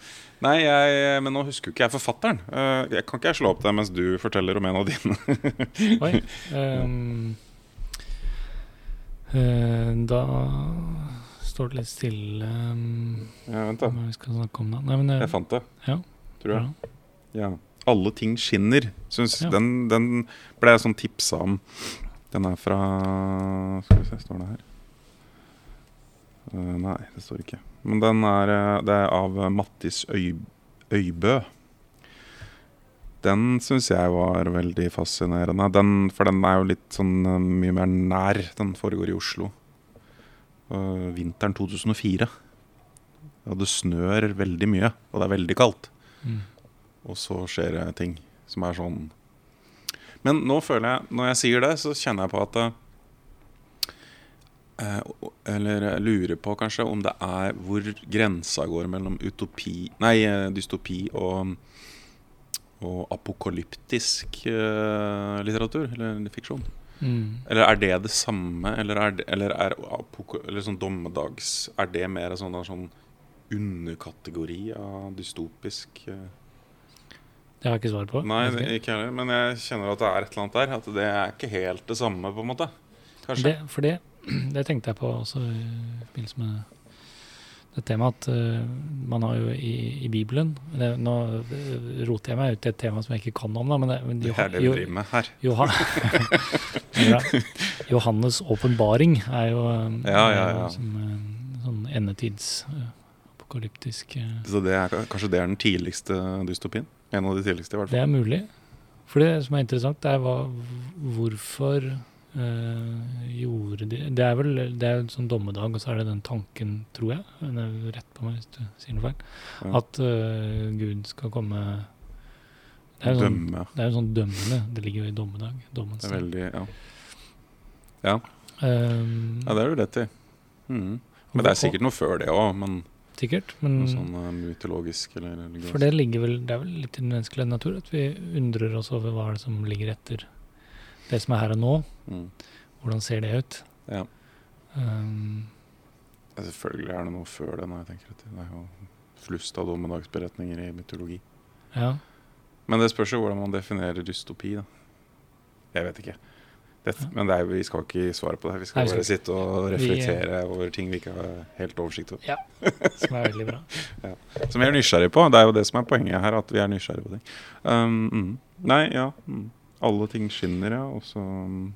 Nei, 0.43 0.57
jeg, 0.65 1.21
men 1.23 1.33
nå 1.37 1.45
husker 1.47 1.71
jo 1.71 1.75
ikke 1.77 1.87
jeg 1.87 1.95
forfatteren. 1.95 2.41
Uh, 2.51 2.83
jeg 2.93 3.07
kan 3.07 3.21
ikke 3.21 3.31
jeg 3.31 3.39
slå 3.39 3.53
opp 3.55 3.63
det 3.63 3.73
mens 3.79 3.93
du 3.95 4.03
forteller 4.21 4.59
om 4.59 4.67
en 4.69 4.81
av 4.81 4.89
dine? 4.91 5.15
Oi. 6.09 6.13
Um, 6.51 7.37
uh, 9.31 9.93
da 10.11 10.25
står 11.47 11.71
det 11.71 11.79
litt 11.79 11.93
stille 11.93 12.49
um, 12.51 13.23
Ja, 13.47 13.69
vent, 13.71 13.87
hva 13.87 13.93
da. 13.95 14.09
vi 14.11 14.19
skal 14.19 14.35
snakke 14.41 14.67
om 14.67 14.75
da. 14.75 14.83
Nei, 14.83 14.99
men 14.99 15.15
uh, 15.15 15.21
Jeg 15.23 15.31
fant 15.31 15.55
det, 15.55 15.63
Ja. 15.87 16.01
tror 16.43 16.57
jeg. 16.57 16.67
bra. 16.67 16.91
Ja. 17.35 17.53
Alle 17.91 18.13
ting 18.17 18.37
skinner. 18.41 18.91
Synes, 19.13 19.41
Ja. 19.45 19.51
den, 19.53 19.89
den 19.91 20.07
ble 20.61 20.73
jeg 20.73 20.85
sånn 20.85 20.97
tipsa 20.97 21.43
om. 21.45 21.59
Den 22.33 22.47
er 22.49 22.57
fra 22.59 22.79
Skal 23.85 24.01
vi 24.01 24.09
se, 24.09 24.19
står 24.25 24.41
det 24.41 24.49
her? 24.53 24.63
Uh, 26.55 26.77
nei, 26.81 26.97
det 27.15 27.23
står 27.25 27.43
ikke. 27.45 27.59
Men 27.85 28.01
den 28.01 28.23
er, 28.25 28.51
eh, 28.53 28.81
det 28.87 28.95
er 28.95 29.13
av 29.13 29.37
Mattis 29.53 30.05
Øy, 30.09 30.35
Øybø. 30.93 31.35
Den 33.25 33.59
syns 33.65 33.89
jeg 33.89 34.13
var 34.13 34.49
veldig 34.53 34.87
fascinerende. 34.93 35.71
Den, 35.73 36.11
for 36.13 36.29
den 36.29 36.43
er 36.45 36.59
jo 36.61 36.67
litt 36.69 36.89
sånn 36.93 37.25
eh, 37.29 37.39
mye 37.65 37.75
mer 37.77 37.89
nær. 37.89 38.41
Den 38.57 38.75
foregår 38.79 39.13
i 39.13 39.17
Oslo. 39.17 39.51
Uh, 40.73 41.11
vinteren 41.17 41.55
2004. 41.57 42.29
Og 43.53 43.59
det 43.61 43.69
snør 43.69 44.31
veldig 44.37 44.69
mye, 44.73 44.91
og 45.13 45.21
det 45.21 45.27
er 45.27 45.35
veldig 45.37 45.57
kaldt. 45.61 45.91
Mm. 46.25 46.39
Og 47.05 47.19
så 47.21 47.43
skjer 47.51 47.77
det 47.79 47.85
ting 48.01 48.17
som 48.51 48.65
er 48.67 48.77
sånn 48.77 48.99
Men 50.25 50.43
nå 50.49 50.61
føler 50.65 50.89
jeg, 50.89 51.13
når 51.13 51.31
jeg 51.31 51.41
sier 51.43 51.65
det, 51.65 51.75
så 51.81 51.95
kjenner 51.97 52.27
jeg 52.27 52.33
på 52.35 52.43
at 52.45 52.59
eh, 54.85 55.01
Eller 55.55 55.89
lurer 56.03 56.37
på 56.41 56.57
kanskje 56.61 56.87
om 56.89 57.03
det 57.05 57.15
er 57.25 57.57
hvor 57.67 57.91
grensa 58.05 58.67
går 58.71 58.89
mellom 58.93 59.19
utopi 59.23 59.91
Nei, 60.05 60.17
eh, 60.29 60.49
dystopi 60.55 61.03
og, 61.13 61.57
og 62.85 63.05
apokalyptisk 63.15 64.47
eh, 64.51 65.45
litteratur, 65.45 65.93
eller 65.93 66.33
fiksjon. 66.35 66.65
Mm. 67.05 67.45
Eller 67.51 67.67
er 67.67 67.79
det 67.81 67.95
det 68.05 68.13
samme? 68.15 68.71
Eller 68.81 69.01
er, 69.01 69.17
det, 69.19 69.25
eller 69.29 69.53
er 69.53 69.75
eller 69.75 70.63
sånn 70.63 70.79
dommedags 70.81 71.69
Er 71.77 71.91
det 71.91 72.07
mer 72.09 72.37
sånn, 72.39 72.55
sånn 72.65 72.87
underkategori 73.53 74.73
av 74.79 75.11
dystopisk 75.19 76.05
eh? 76.09 76.29
Det 77.65 77.71
har 77.71 77.79
jeg 77.79 77.85
ikke 77.87 77.95
svar 77.95 78.09
på. 78.11 78.21
Nei, 78.29 78.43
ikke. 78.77 78.93
heller. 78.93 79.13
Men 79.17 79.31
jeg 79.33 79.57
kjenner 79.65 79.95
at 79.95 80.03
det 80.03 80.09
er 80.11 80.27
et 80.27 80.35
eller 80.35 80.43
annet 80.45 80.59
der. 80.61 80.73
At 80.77 80.89
det 80.99 81.07
er 81.09 81.31
ikke 81.33 81.49
helt 81.49 81.87
det 81.89 81.97
samme, 81.97 82.29
på 82.37 82.45
en 82.45 82.51
måte. 82.53 82.67
Kanskje. 83.25 83.47
Det, 83.47 83.55
for 83.73 83.87
det, 83.87 83.95
det 84.59 84.67
tenkte 84.69 84.93
jeg 84.93 84.99
på 85.01 85.09
også 85.23 85.41
i 85.41 85.65
forbindelse 86.11 86.43
med 86.45 86.81
det 87.75 87.83
temaet 87.89 88.21
at 88.21 88.29
eh, 88.31 88.61
man 89.11 89.25
har 89.27 89.35
jo 89.41 89.49
i, 89.51 89.73
i 90.07 90.09
Bibelen 90.13 90.53
det, 90.79 90.93
Nå 91.03 91.15
eh, 91.41 92.05
roter 92.07 92.31
jeg 92.31 92.39
meg 92.39 92.53
ut 92.55 92.69
i 92.69 92.71
et 92.71 92.77
tema 92.79 93.01
som 93.03 93.17
jeg 93.17 93.25
ikke 93.25 93.33
kan 93.41 93.57
om, 93.59 93.73
da, 93.73 93.79
men 93.83 93.91
det, 93.91 93.97
men 94.07 94.21
det 94.23 94.29
Joha- 94.31 94.45
er 94.45 94.53
det 94.53 94.61
vi 94.63 94.69
driver 94.77 94.93
med 95.01 95.09
her. 95.11 95.31
Johan. 95.43 95.73
Johannes' 97.91 98.39
åpenbaring 98.47 99.17
er 99.27 99.49
jo 99.51 99.65
eh, 99.73 99.97
Ja, 100.07 100.23
ja, 100.31 100.45
ja. 100.61 100.69
som 100.71 100.95
sånn 101.65 101.83
endetids 101.97 102.63
apokalyptisk 103.35 104.17
Så 104.47 104.61
det 104.65 104.75
er, 104.79 104.95
kanskje 105.11 105.31
det 105.33 105.41
er 105.43 105.49
den 105.51 105.59
tidligste 105.61 106.17
dystopien? 106.49 106.87
En 107.15 107.29
av 107.31 107.39
de 107.39 107.45
tidligste, 107.47 107.77
i 107.77 107.81
hvert 107.81 107.91
fall. 107.91 107.97
Det 107.97 108.03
er 108.03 108.11
mulig. 108.11 108.41
For 109.11 109.21
det 109.23 109.31
som 109.47 109.57
er 109.59 109.65
interessant, 109.67 110.07
er 110.09 110.19
hva, 110.25 110.35
hvorfor 111.15 111.85
øh, 111.85 112.93
gjorde 113.37 113.87
de 113.91 113.99
Det 114.17 114.25
er 114.25 114.37
vel 114.39 114.55
det 114.81 114.89
er 114.89 115.03
sånn 115.13 115.29
dommedag, 115.31 115.75
og 115.77 115.83
så 115.83 115.93
er 115.93 116.01
det 116.01 116.07
den 116.09 116.23
tanken, 116.25 116.73
tror 116.97 117.13
jeg, 117.19 117.25
det 117.45 117.65
er 117.67 117.75
rett 117.99 118.09
på 118.17 118.25
meg 118.27 118.39
hvis 118.39 118.49
du 118.57 118.63
sier 118.83 118.97
noe 118.97 119.05
feil, 119.11 119.27
Ja. 119.65 119.75
at 119.83 120.01
øh, 120.01 120.71
Gud 120.81 121.05
skal 121.13 121.31
komme 121.35 121.61
det 123.05 123.11
er, 123.11 123.15
jo 123.19 123.21
sånn, 123.27 123.35
Dømme. 123.45 123.63
det 123.75 123.83
er 123.85 123.89
jo 123.91 123.95
sånn 123.99 124.11
dømmende. 124.17 124.59
Det 124.73 124.83
ligger 124.87 125.03
jo 125.05 125.09
i 125.11 125.15
dommedag. 125.19 125.57
Dommens 125.77 126.05
Det 126.07 126.09
er 126.09 126.15
veldig 126.15 126.45
Ja, 126.45 126.63
ja. 128.05 128.15
Um, 128.65 129.43
ja 129.45 129.55
det 129.59 129.61
har 129.61 129.69
du 129.75 129.81
rett 129.83 129.97
i. 130.01 130.05
Mm. 130.73 130.95
Men 131.35 131.45
det 131.45 131.51
er 131.51 131.59
sikkert 131.59 131.85
noe 131.85 131.93
før 131.93 132.19
det 132.23 132.31
òg. 132.33 132.55
Men 132.57 132.79
Sikkert, 133.15 133.53
men 133.63 133.77
noe 133.79 133.89
sånn 133.91 134.11
uh, 134.17 134.31
mytologisk 134.35 135.13
eller 135.21 135.37
religiøst. 135.39 135.71
For 135.71 135.83
det 135.83 135.93
ligger 135.95 136.25
vel 136.25 136.33
Det 136.43 136.55
er 136.57 136.63
vel 136.65 136.73
litt 136.83 136.97
i 136.99 137.03
den 137.05 137.13
menneskelige 137.13 137.47
natur 137.47 137.77
at 137.79 137.91
vi 137.93 138.03
undrer 138.41 138.75
oss 138.81 138.91
over 138.95 139.15
hva 139.15 139.29
er 139.29 139.37
det 139.37 139.45
som 139.45 139.61
ligger 139.69 139.93
etter 139.93 140.25
det 141.11 141.21
som 141.23 141.37
er 141.37 141.43
her 141.45 141.55
og 141.55 141.61
nå. 141.63 141.75
Mm. 142.11 142.25
Hvordan 142.83 143.05
ser 143.05 143.23
det 143.23 143.31
ut? 143.39 143.61
Ja. 143.87 144.03
Um, 144.75 145.47
Selvfølgelig 146.35 146.91
er 146.91 147.07
det 147.07 147.13
noe 147.15 147.29
før 147.31 147.55
det. 147.61 147.69
når 147.71 147.85
jeg 147.85 147.89
tenker 147.93 148.15
etter. 148.17 148.33
Det 148.35 148.43
er 148.43 148.51
jo 148.51 148.65
flust 149.29 149.61
av 149.63 149.69
dommedagsberetninger 149.71 150.65
i 150.67 150.73
mytologi. 150.75 151.21
ja. 151.77 151.95
Men 152.67 152.81
det 152.81 152.87
spørs 152.95 153.13
jo 153.13 153.19
hvordan 153.21 153.43
man 153.43 153.53
definerer 153.53 154.01
dystopi. 154.03 154.55
da. 154.57 154.63
Jeg 155.75 155.85
vet 155.85 155.99
ikke. 156.01 156.15
Det, 156.85 156.93
men 157.17 157.27
det 157.31 157.37
er, 157.41 157.47
vi 157.49 157.63
skal 157.65 157.81
ikke 157.87 158.11
svare 158.13 158.37
på 158.37 158.51
det. 158.53 158.59
Vi 158.61 158.67
skal 158.69 158.83
Nei, 158.83 158.85
vi 158.85 158.91
skal 158.91 158.99
bare 159.01 159.09
sitte 159.09 159.33
og 159.33 159.69
Vi- 159.71 159.71
reflektere 159.73 160.41
over 160.45 160.71
ting 160.71 160.91
vi 160.93 160.99
ikke 161.01 161.15
har 161.17 161.31
helt 161.57 161.79
oversikt 161.81 162.13
over. 162.13 162.27
Ja, 162.29 162.37
Som 163.01 163.17
er 163.17 163.31
veldig 163.31 163.47
bra. 163.49 163.61
Som 164.51 164.61
vi 164.61 164.67
er 164.67 164.75
nysgjerrig 164.77 165.13
på. 165.15 165.25
Det 165.33 165.41
er 165.41 165.49
jo 165.49 165.55
det 165.57 165.67
som 165.67 165.81
er 165.81 165.87
poenget 165.89 166.21
her, 166.21 166.37
at 166.37 166.53
vi 166.53 166.61
er 166.61 166.69
nysgjerrige 166.69 167.07
på 167.07 167.15
ting. 167.17 167.23
Um, 167.65 167.97
mm. 168.13 168.29
Nei, 168.69 168.83
ja. 168.93 169.07
Mm. 169.27 169.49
Alle 169.85 170.09
ting 170.13 170.29
skinner, 170.33 170.77
ja. 170.77 170.85
Og 170.85 171.03
så 171.09 171.23
mm, 171.25 171.73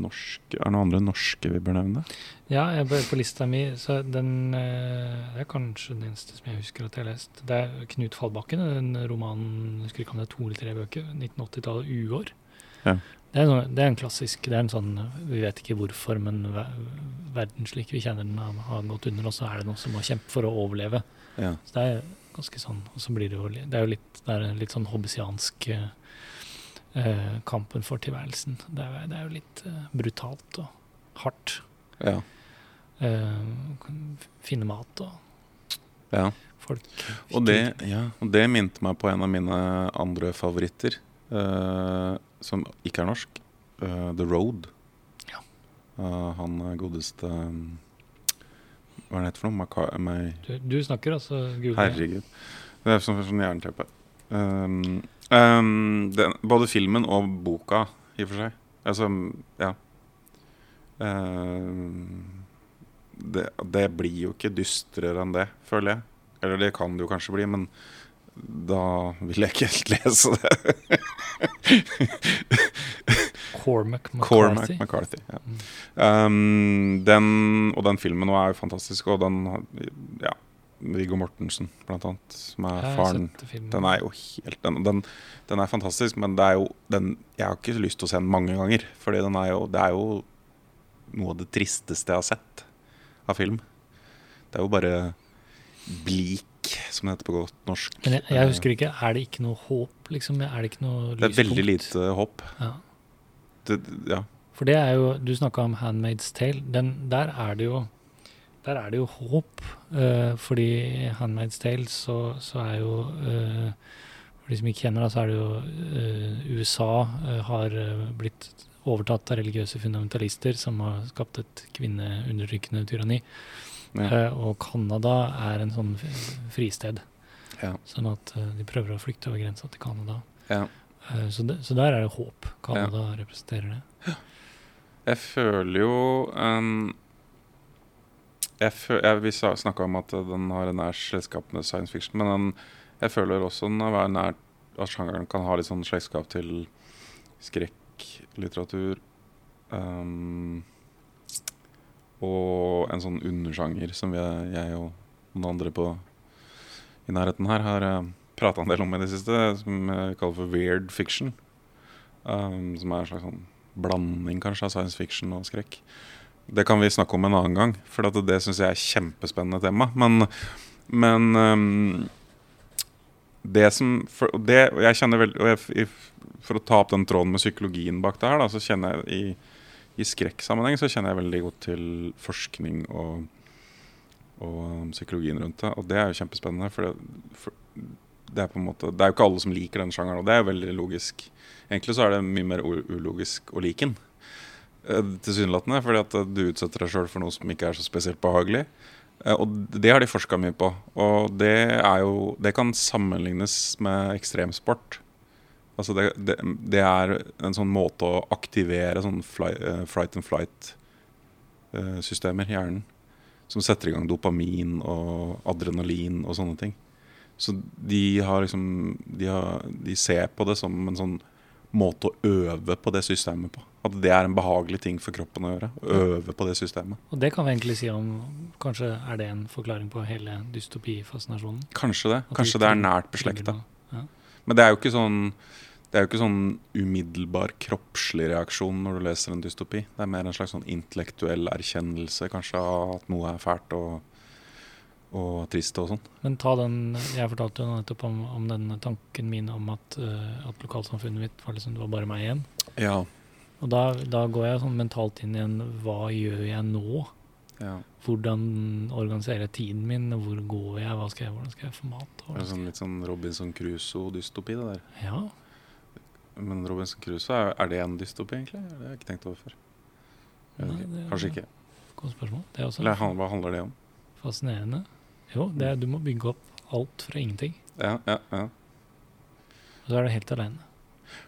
norsk 0.00 0.54
Er 0.54 0.64
det 0.68 0.70
noen 0.70 0.84
andre 0.86 1.00
norske 1.02 1.50
vi 1.50 1.58
bør 1.62 1.80
nevne? 1.80 2.04
Ja, 2.50 2.68
jeg 2.74 2.86
på 2.86 3.18
lista 3.18 3.46
mi, 3.50 3.64
så 3.78 4.00
den 4.06 4.54
eh, 4.54 5.34
Det 5.34 5.42
er 5.44 5.48
kanskje 5.50 5.96
den 5.96 6.10
eneste 6.10 6.38
som 6.38 6.50
jeg 6.50 6.60
husker 6.62 6.86
at 6.86 6.96
jeg 6.98 7.04
har 7.04 7.12
lest. 7.12 7.42
Det 7.46 7.56
er 7.64 7.88
Knut 7.96 8.18
Fallbakken, 8.18 8.62
den 8.62 8.94
romanen 9.10 9.80
jeg 9.80 9.90
husker 9.90 10.04
ikke 10.04 10.14
om 10.14 10.22
det 10.22 10.28
er 10.28 10.36
to 10.36 10.46
eller 10.46 10.62
tre 10.62 10.74
bøker. 10.78 11.10
1980-tallet, 11.18 11.90
'Uår'. 11.90 12.32
Ja. 12.86 12.96
Det, 13.30 13.40
er 13.42 13.46
sånn, 13.46 13.74
det 13.76 13.82
er 13.84 13.90
en 13.92 13.96
klassisk 14.00 14.42
Det 14.50 14.56
er 14.56 14.64
en 14.64 14.70
sånn 14.72 14.88
Vi 15.30 15.38
vet 15.44 15.60
ikke 15.62 15.76
hvorfor, 15.78 16.18
men 16.18 16.40
ver- 16.54 16.72
verden 17.36 17.68
slik 17.70 17.92
vi 17.94 18.00
kjenner 18.02 18.24
den, 18.26 18.38
har, 18.42 18.56
har 18.66 18.82
gått 18.90 19.06
under, 19.06 19.28
og 19.30 19.34
så 19.36 19.46
er 19.46 19.60
det 19.60 19.68
noen 19.68 19.78
som 19.78 19.92
må 19.94 20.00
kjempe 20.02 20.32
for 20.32 20.42
å 20.48 20.50
overleve. 20.64 20.98
Ja. 21.38 21.52
Så 21.68 21.76
det 21.76 21.84
er 21.86 22.00
ganske 22.34 22.58
sånn 22.62 22.80
Og 22.90 22.98
så 23.04 23.14
blir 23.14 23.30
det 23.30 23.38
jo 23.38 23.46
Det 23.54 23.70
er 23.78 23.84
jo 23.86 23.92
litt, 23.92 24.20
det 24.26 24.34
er 24.34 24.46
en 24.48 24.58
litt 24.58 24.74
sånn 24.74 24.88
hobbesiansk 24.90 25.68
eh, 25.76 25.86
eh, 26.98 27.38
kampen 27.46 27.86
for 27.86 28.02
tilværelsen. 28.02 28.58
Det 28.66 28.82
er, 28.82 29.06
det 29.12 29.18
er 29.20 29.28
jo 29.28 29.34
litt 29.38 29.62
eh, 29.70 29.80
brutalt 30.02 30.58
og 30.64 31.22
hardt. 31.24 31.60
ja. 32.02 32.18
Eh, 33.00 33.44
finne 34.44 34.66
mat 34.68 35.00
og 35.00 35.70
ja. 36.12 36.26
folk 36.60 36.82
Og 37.32 37.46
det, 37.46 37.60
ja, 37.88 38.02
og 38.20 38.28
det 38.34 38.42
minte 38.52 38.82
meg 38.84 38.98
på 39.00 39.08
en 39.08 39.22
av 39.24 39.30
mine 39.32 39.60
andre 39.96 40.34
favoritter, 40.36 40.98
eh, 41.32 42.18
som 42.44 42.64
ikke 42.86 43.04
er 43.04 43.10
norsk. 43.10 43.40
Uh, 43.80 44.10
The 44.16 44.26
Road. 44.28 44.68
Ja. 45.30 45.42
Uh, 45.98 46.32
han 46.38 46.58
godeste 46.80 47.28
um, 47.28 47.78
Hva 49.08 49.20
er 49.20 49.24
det 49.24 49.30
heter 49.30 49.42
for 49.42 49.50
noe? 49.50 49.60
Maca 49.62 49.86
du, 50.46 50.52
du 50.60 50.76
snakker 50.84 51.16
altså 51.16 51.46
gule 51.60 51.78
Herregud. 51.78 52.26
Det 52.84 52.96
er 52.96 53.02
som 53.04 53.20
sånn 53.24 53.42
jernteppe. 53.44 53.86
Um, 54.30 55.00
um, 55.32 56.10
den, 56.16 56.36
både 56.46 56.68
filmen 56.70 57.08
og 57.08 57.28
boka, 57.44 57.86
i 58.16 58.24
og 58.24 58.30
for 58.30 58.44
seg. 58.44 58.58
Altså, 58.88 59.08
ja. 59.60 59.72
Uh, 61.00 61.88
det, 63.20 63.48
det 63.76 63.86
blir 63.96 64.22
jo 64.28 64.34
ikke 64.36 64.52
dystrere 64.54 65.24
enn 65.24 65.34
det, 65.36 65.48
føler 65.68 65.96
jeg. 65.96 66.06
Eller 66.40 66.62
det 66.62 66.70
kan 66.76 66.94
det 66.96 67.04
jo 67.04 67.10
kanskje 67.10 67.34
bli, 67.36 67.48
men 67.52 67.66
da 68.42 68.82
vil 69.20 69.44
jeg 69.44 69.54
ikke 69.54 69.68
helt 69.70 69.90
lese 69.94 70.34
det. 70.36 71.00
Cormac 73.60 74.12
McCarthy. 74.12 74.28
Cormac 74.28 74.70
McCarthy. 74.76 75.22
Ja. 75.30 75.40
Um, 76.26 77.02
den, 77.06 77.26
og 77.76 77.84
den 77.86 78.00
filmen 78.00 78.28
nå 78.30 78.36
er 78.38 78.52
jo 78.52 78.60
fantastisk, 78.62 79.10
og 79.12 79.20
den 79.24 79.42
Ja. 80.22 80.36
Viggo 80.80 81.12
Mortensen, 81.20 81.66
blant 81.84 82.06
annet, 82.08 82.32
som 82.32 82.64
er 82.70 82.86
faren. 82.96 83.26
Den 83.52 83.84
er 83.84 84.00
jo 84.00 84.08
helt 84.16 84.62
den, 84.64 84.78
den, 84.86 85.02
den 85.50 85.60
er 85.60 85.68
fantastisk, 85.68 86.16
men 86.16 86.38
det 86.38 86.46
er 86.46 86.56
jo 86.56 86.70
den, 86.88 87.10
jeg 87.36 87.44
har 87.44 87.58
ikke 87.58 87.82
lyst 87.84 88.00
til 88.00 88.08
å 88.08 88.12
se 88.14 88.16
den 88.16 88.30
mange 88.32 88.56
ganger. 88.56 88.86
Er 89.12 89.50
jo, 89.50 89.66
det 89.68 89.82
er 89.82 89.92
jo 89.92 90.06
noe 91.20 91.34
av 91.34 91.40
det 91.42 91.50
tristeste 91.52 92.14
jeg 92.14 92.22
har 92.22 92.28
sett 92.30 92.64
av 93.28 93.36
film. 93.36 93.60
Det 94.48 94.56
er 94.56 94.64
jo 94.64 94.72
bare 94.72 94.94
blik, 96.06 96.46
som 96.90 97.08
det 97.08 97.16
heter 97.16 97.28
på 97.28 97.36
godt 97.36 97.56
norsk. 97.68 97.96
Men 98.04 98.18
jeg, 98.18 98.24
jeg 98.36 98.50
husker 98.50 98.74
ikke, 98.74 98.90
er 98.90 99.16
det 99.16 99.24
ikke 99.26 99.44
noe 99.44 99.58
håp, 99.66 100.10
liksom? 100.14 100.42
Er 100.46 100.58
det 100.58 100.72
ikke 100.72 100.84
noe 100.84 101.14
Det 101.16 101.30
er 101.30 101.38
veldig 101.38 101.64
lite 101.66 102.10
håp. 102.18 102.44
Ja. 102.60 102.72
Det, 103.68 103.80
ja. 104.10 104.20
For 104.56 104.68
det 104.68 104.76
er 104.76 104.92
jo 104.98 105.14
Du 105.18 105.32
snakka 105.36 105.64
om 105.64 105.74
'Handmaid's 105.80 106.32
Tale'. 106.36 106.62
Den, 106.72 107.10
der 107.10 107.32
er 107.32 107.54
det 107.54 107.64
jo 107.64 107.86
der 108.66 108.76
er 108.76 108.90
det 108.90 108.98
jo 108.98 109.06
håp, 109.06 109.62
uh, 109.90 110.36
fordi 110.36 110.68
i 111.06 111.08
'Handmaid's 111.08 111.58
Tale' 111.58 111.88
så, 111.88 112.34
så 112.40 112.58
er 112.58 112.78
jo 112.78 113.00
uh, 113.00 113.72
For 114.40 114.48
de 114.50 114.56
som 114.56 114.66
ikke 114.66 114.80
kjenner 114.80 115.02
det, 115.02 115.12
så 115.12 115.20
er 115.20 115.26
det 115.26 115.36
jo 115.36 115.50
uh, 115.56 116.58
USA 116.58 117.04
har 117.48 117.70
blitt 118.18 118.50
overtatt 118.84 119.30
av 119.30 119.38
religiøse 119.40 119.78
fundamentalister 119.78 120.56
som 120.56 120.80
har 120.80 121.02
skapt 121.08 121.38
et 121.38 121.64
kvinneundertrykkende 121.76 122.84
tyranni. 122.88 123.20
Ja. 123.98 124.06
Eh, 124.06 124.34
og 124.38 124.58
Canada 124.62 125.14
er 125.50 125.64
en 125.64 125.72
sånn 125.74 125.94
fristed. 126.54 127.00
Ja. 127.60 127.74
Sånn 127.88 128.08
at 128.10 128.34
eh, 128.38 128.52
de 128.58 128.66
prøver 128.68 128.94
å 128.94 129.02
flykte 129.02 129.30
over 129.32 129.42
grensa 129.42 129.68
til 129.68 129.82
Canada. 129.82 130.20
Ja. 130.50 130.64
Eh, 131.10 131.28
så, 131.34 131.44
de, 131.46 131.58
så 131.64 131.76
der 131.78 131.96
er 131.96 132.06
det 132.06 132.14
håp. 132.16 132.48
Canada 132.66 133.06
representerer 133.18 133.78
det. 133.78 134.16
Jeg 135.08 135.18
føler 135.22 135.80
jo 135.80 135.94
um, 136.36 136.90
jeg 138.60 138.74
føl, 138.76 138.98
jeg, 139.00 139.22
Vi 139.24 139.32
snakka 139.32 139.86
om 139.86 139.96
at 139.96 140.12
den 140.12 140.50
har 140.52 140.68
en 140.68 140.78
nær 140.82 140.96
slektskap 140.96 141.54
med 141.56 141.64
science 141.64 141.92
fiction, 141.94 142.20
men 142.20 142.28
den, 142.28 142.50
jeg 143.00 143.14
føler 143.16 143.42
også 143.42 143.70
den 143.70 143.80
er 143.88 144.12
nær 144.12 144.36
at 144.80 144.92
sjangeren 144.92 145.26
kan 145.28 145.44
ha 145.46 145.56
litt 145.56 145.68
sånn 145.68 145.84
slektskap 145.84 146.28
til 146.32 146.66
skrekklitteratur. 147.42 149.00
Um, 149.72 150.62
og 152.20 152.90
en 152.92 153.02
sånn 153.02 153.20
undersjanger 153.24 153.92
som 153.96 154.12
vi, 154.14 154.20
jeg 154.54 154.76
og 154.76 154.90
noen 155.34 155.52
andre 155.54 155.72
på, 155.74 155.86
i 157.08 157.14
nærheten 157.16 157.48
her 157.48 157.64
har 157.64 157.86
uh, 157.86 158.10
prata 158.40 158.62
en 158.62 158.70
del 158.70 158.82
om 158.84 158.94
i 158.96 159.00
det 159.02 159.10
siste, 159.12 159.38
som 159.60 159.88
vi 159.88 160.18
kaller 160.20 160.36
for 160.36 160.52
weird 160.52 160.90
fiction. 160.94 161.32
Um, 162.24 162.76
som 162.76 162.92
er 162.92 163.04
en 163.04 163.08
slags 163.08 163.24
sånn 163.24 163.44
blanding 163.80 164.40
kanskje 164.42 164.66
av 164.66 164.74
science 164.74 164.98
fiction 164.98 165.32
og 165.36 165.46
skrekk. 165.48 165.78
Det 166.50 166.66
kan 166.68 166.80
vi 166.82 166.90
snakke 166.90 167.16
om 167.16 167.28
en 167.28 167.36
annen 167.38 167.56
gang, 167.56 167.74
for 167.88 168.04
det, 168.04 168.24
det 168.28 168.40
syns 168.44 168.60
jeg 168.60 168.74
er 168.74 168.82
kjempespennende 168.82 169.62
tema. 169.62 169.88
Men, 169.94 170.26
men 170.90 171.30
um, 171.36 172.08
det 173.42 173.70
som 173.72 174.00
for, 174.10 174.32
det, 174.44 174.66
jeg 174.84 174.98
kjenner 175.00 175.24
og 175.30 175.46
jeg, 175.48 175.86
For 176.44 176.58
å 176.58 176.64
ta 176.64 176.80
opp 176.82 176.92
den 176.92 177.06
tråden 177.08 177.32
med 177.32 177.40
psykologien 177.40 178.00
bak 178.04 178.18
det 178.20 178.28
her, 178.28 178.40
da, 178.40 178.48
så 178.52 178.60
kjenner 178.62 179.00
jeg 179.00 179.06
i, 179.16 179.54
i 179.98 180.06
skrekksammenheng 180.06 180.78
så 180.78 180.88
kjenner 180.90 181.12
jeg 181.12 181.20
veldig 181.22 181.40
godt 181.46 181.58
til 181.66 181.82
forskning 182.20 182.84
og, 182.88 183.24
og 184.40 184.60
um, 184.60 184.92
psykologien 184.94 185.40
rundt 185.42 185.64
det. 185.64 185.72
Og 185.76 185.88
det 185.90 185.98
er 185.98 186.10
jo 186.10 186.20
kjempespennende. 186.20 186.70
For 186.72 186.86
det, 186.86 187.40
for 187.40 187.56
det 188.30 188.44
er 188.44 188.52
på 188.52 188.60
en 188.60 188.68
måte 188.68 188.92
Det 188.94 189.02
er 189.02 189.10
jo 189.10 189.16
ikke 189.16 189.26
alle 189.26 189.42
som 189.42 189.54
liker 189.54 189.82
den 189.82 189.92
sjangeren, 189.94 190.22
og 190.22 190.28
det 190.28 190.36
er 190.36 190.42
jo 190.42 190.50
veldig 190.52 190.76
logisk. 190.78 191.26
Egentlig 191.68 191.96
så 191.96 192.06
er 192.06 192.16
det 192.16 192.22
mye 192.26 192.48
mer 192.52 192.62
ulogisk 192.64 193.52
å 193.54 193.64
like 193.64 193.88
den. 193.88 193.98
Eh, 194.88 195.12
tilsynelatende. 195.26 195.82
Fordi 195.84 196.02
at 196.04 196.16
du 196.30 196.42
utsetter 196.48 196.84
deg 196.84 196.94
sjøl 196.94 197.10
for 197.10 197.24
noe 197.24 197.34
som 197.34 197.52
ikke 197.52 197.70
er 197.70 197.78
så 197.78 197.84
spesielt 197.84 198.20
behagelig. 198.22 198.64
Eh, 199.24 199.36
og 199.36 199.52
det 199.76 199.92
har 199.92 200.02
de 200.02 200.10
forska 200.10 200.38
mye 200.40 200.56
på. 200.56 200.72
Og 200.96 201.36
det 201.38 201.80
jo 202.00 202.36
Det 202.40 202.54
kan 202.54 202.72
sammenlignes 202.72 203.76
med 203.80 204.16
ekstremsport. 204.16 205.00
Altså 205.80 205.92
det, 205.96 206.04
det, 206.16 206.36
det 206.72 206.82
er 206.84 207.08
en 207.40 207.54
sånn 207.56 207.72
måte 207.72 208.04
å 208.04 208.26
aktivere 208.34 209.02
sånn 209.04 209.22
fly, 209.24 209.52
uh, 209.56 209.84
flight 209.88 210.16
and 210.18 210.26
flight-systemer 210.26 212.44
uh, 212.44 212.50
i 212.50 212.52
hjernen. 212.56 212.84
Som 213.50 213.62
setter 213.66 213.88
i 213.90 213.92
gang 213.96 214.06
dopamin 214.06 214.72
og 214.86 215.40
adrenalin 215.48 216.16
og 216.22 216.36
sånne 216.38 216.56
ting. 216.60 216.74
Så 217.40 217.56
de 217.74 218.20
har 218.20 218.44
liksom 218.44 218.96
de, 219.06 219.26
har, 219.26 219.64
de 219.64 219.96
ser 219.96 220.28
på 220.36 220.44
det 220.46 220.58
som 220.60 220.88
en 220.90 220.98
sånn 220.98 221.16
måte 221.70 222.10
å 222.10 222.14
øve 222.26 222.76
på 222.76 222.92
det 222.94 223.02
systemet 223.06 223.52
på. 223.54 223.62
At 223.86 223.94
det 224.02 224.10
er 224.12 224.26
en 224.26 224.34
behagelig 224.36 224.82
ting 224.84 224.98
for 225.00 225.14
kroppen 225.16 225.46
å 225.46 225.52
gjøre. 225.54 225.70
Å 225.80 226.00
øve 226.04 226.34
på 226.36 226.46
det 226.48 226.56
systemet. 226.58 227.00
Og 227.14 227.22
det 227.22 227.30
kan 227.32 227.46
vi 227.46 227.54
egentlig 227.54 227.78
si 227.80 227.88
om 227.92 228.18
Kanskje 228.60 228.90
er 228.92 229.16
det 229.16 229.30
en 229.32 229.46
forklaring 229.48 229.86
på 229.88 230.02
hele 230.04 230.34
dystopifascinasjonen? 230.52 231.62
Kanskje 231.76 232.12
det. 232.12 232.18
Kanskje 232.36 232.60
det 232.60 232.68
er 232.68 232.76
nært 232.76 233.08
beslekta. 233.14 233.54
Ja. 233.94 234.02
Men 234.44 234.58
det 234.58 234.66
er 234.66 234.74
jo 234.74 234.80
ikke 234.80 234.92
sånn 234.92 235.20
det 235.90 235.98
er 235.98 236.04
jo 236.04 236.10
ikke 236.10 236.22
sånn 236.22 236.42
umiddelbar 236.78 237.56
kroppslig 237.62 238.28
reaksjon 238.30 238.84
når 238.84 238.98
du 238.98 239.06
leser 239.08 239.34
en 239.34 239.42
dystopi. 239.42 239.82
Det 239.96 240.04
er 240.04 240.10
mer 240.12 240.28
en 240.28 240.36
slags 240.36 240.54
sånn 240.54 240.68
intellektuell 240.70 241.50
erkjennelse 241.50 242.30
kanskje 242.30 242.62
av 242.62 242.94
at 243.00 243.10
noe 243.10 243.32
er 243.32 243.42
fælt 243.42 243.74
og 243.78 243.98
og 245.10 245.48
trist 245.50 245.78
og 245.82 245.88
sånn. 245.90 246.02
Men 246.22 246.36
ta 246.38 246.52
den 246.60 246.74
Jeg 247.16 247.30
fortalte 247.32 247.64
jo 247.64 247.78
nettopp 247.80 248.04
om, 248.06 248.20
om 248.30 248.44
den 248.46 248.68
tanken 248.82 249.30
min 249.30 249.48
om 249.50 249.72
at, 249.74 249.96
uh, 249.98 250.48
at 250.48 250.62
lokalsamfunnet 250.62 251.24
mitt 251.26 251.46
var 251.46 251.56
liksom, 251.56 251.74
det 251.74 251.82
var 251.82 251.90
bare 251.96 252.10
meg 252.10 252.22
igjen. 252.24 252.44
Ja. 252.78 252.98
Og 253.60 253.72
da, 253.72 253.82
da, 254.06 254.24
går 254.30 254.46
jeg 254.46 254.60
sånn 254.62 254.78
mentalt 254.78 255.24
inn 255.24 255.34
i 255.36 255.42
en 255.42 255.58
Hva 255.82 256.12
gjør 256.14 256.44
jeg 256.46 256.62
nå? 256.68 257.02
Ja. 257.60 257.74
Hvordan 258.06 258.44
organiserer 258.96 259.44
jeg 259.44 259.54
tiden 259.58 259.82
min? 259.88 260.08
Hvor 260.14 260.38
går 260.54 260.78
jeg? 260.80 260.94
Hva 260.96 261.10
skal 261.12 261.26
jeg 261.26 261.34
hvordan 261.34 261.52
skal 261.56 261.68
jeg 261.68 261.76
få 261.76 261.90
mat? 261.90 262.24
Det 262.24 262.38
er 262.38 262.48
sånn, 262.54 262.64
litt 262.70 262.80
sånn 262.80 262.96
Robinson 263.10 263.50
Crusoe-dystopi, 263.56 264.56
det 264.56 264.68
der. 264.70 264.86
Ja. 265.02 265.26
Men 266.36 266.62
Robinson 266.68 267.00
Crusoe, 267.02 267.36
er, 267.36 267.54
er 267.58 267.72
det 267.72 267.80
en 267.82 267.98
dystopi, 268.00 268.38
egentlig? 268.38 268.62
Det 268.68 268.78
har 268.78 268.92
jeg 268.92 269.00
ikke 269.00 269.10
tenkt 269.10 269.26
over 269.28 269.40
før. 269.40 269.56
Nei, 270.60 270.84
det, 270.84 271.04
Kanskje 271.10 271.32
ikke. 271.32 271.46
Godt 272.00 272.14
spørsmål. 272.16 272.42
Det 272.54 272.62
er 272.62 272.70
også 272.70 272.82
Eller 272.82 273.04
hva 273.18 273.28
handler 273.32 273.56
det 273.56 273.60
om? 273.66 273.74
Fascinerende. 274.22 274.84
Jo, 275.34 275.50
er, 275.60 275.76
du 275.78 275.86
må 275.90 276.00
bygge 276.02 276.32
opp 276.32 276.64
alt 276.74 277.06
fra 277.06 277.20
ingenting. 277.20 277.54
Ja, 277.78 277.98
ja, 278.06 278.18
ja. 278.32 278.42
Og 279.84 279.88
så 279.92 279.98
er 279.98 280.06
du 280.06 280.12
helt 280.14 280.32
alene. 280.36 280.66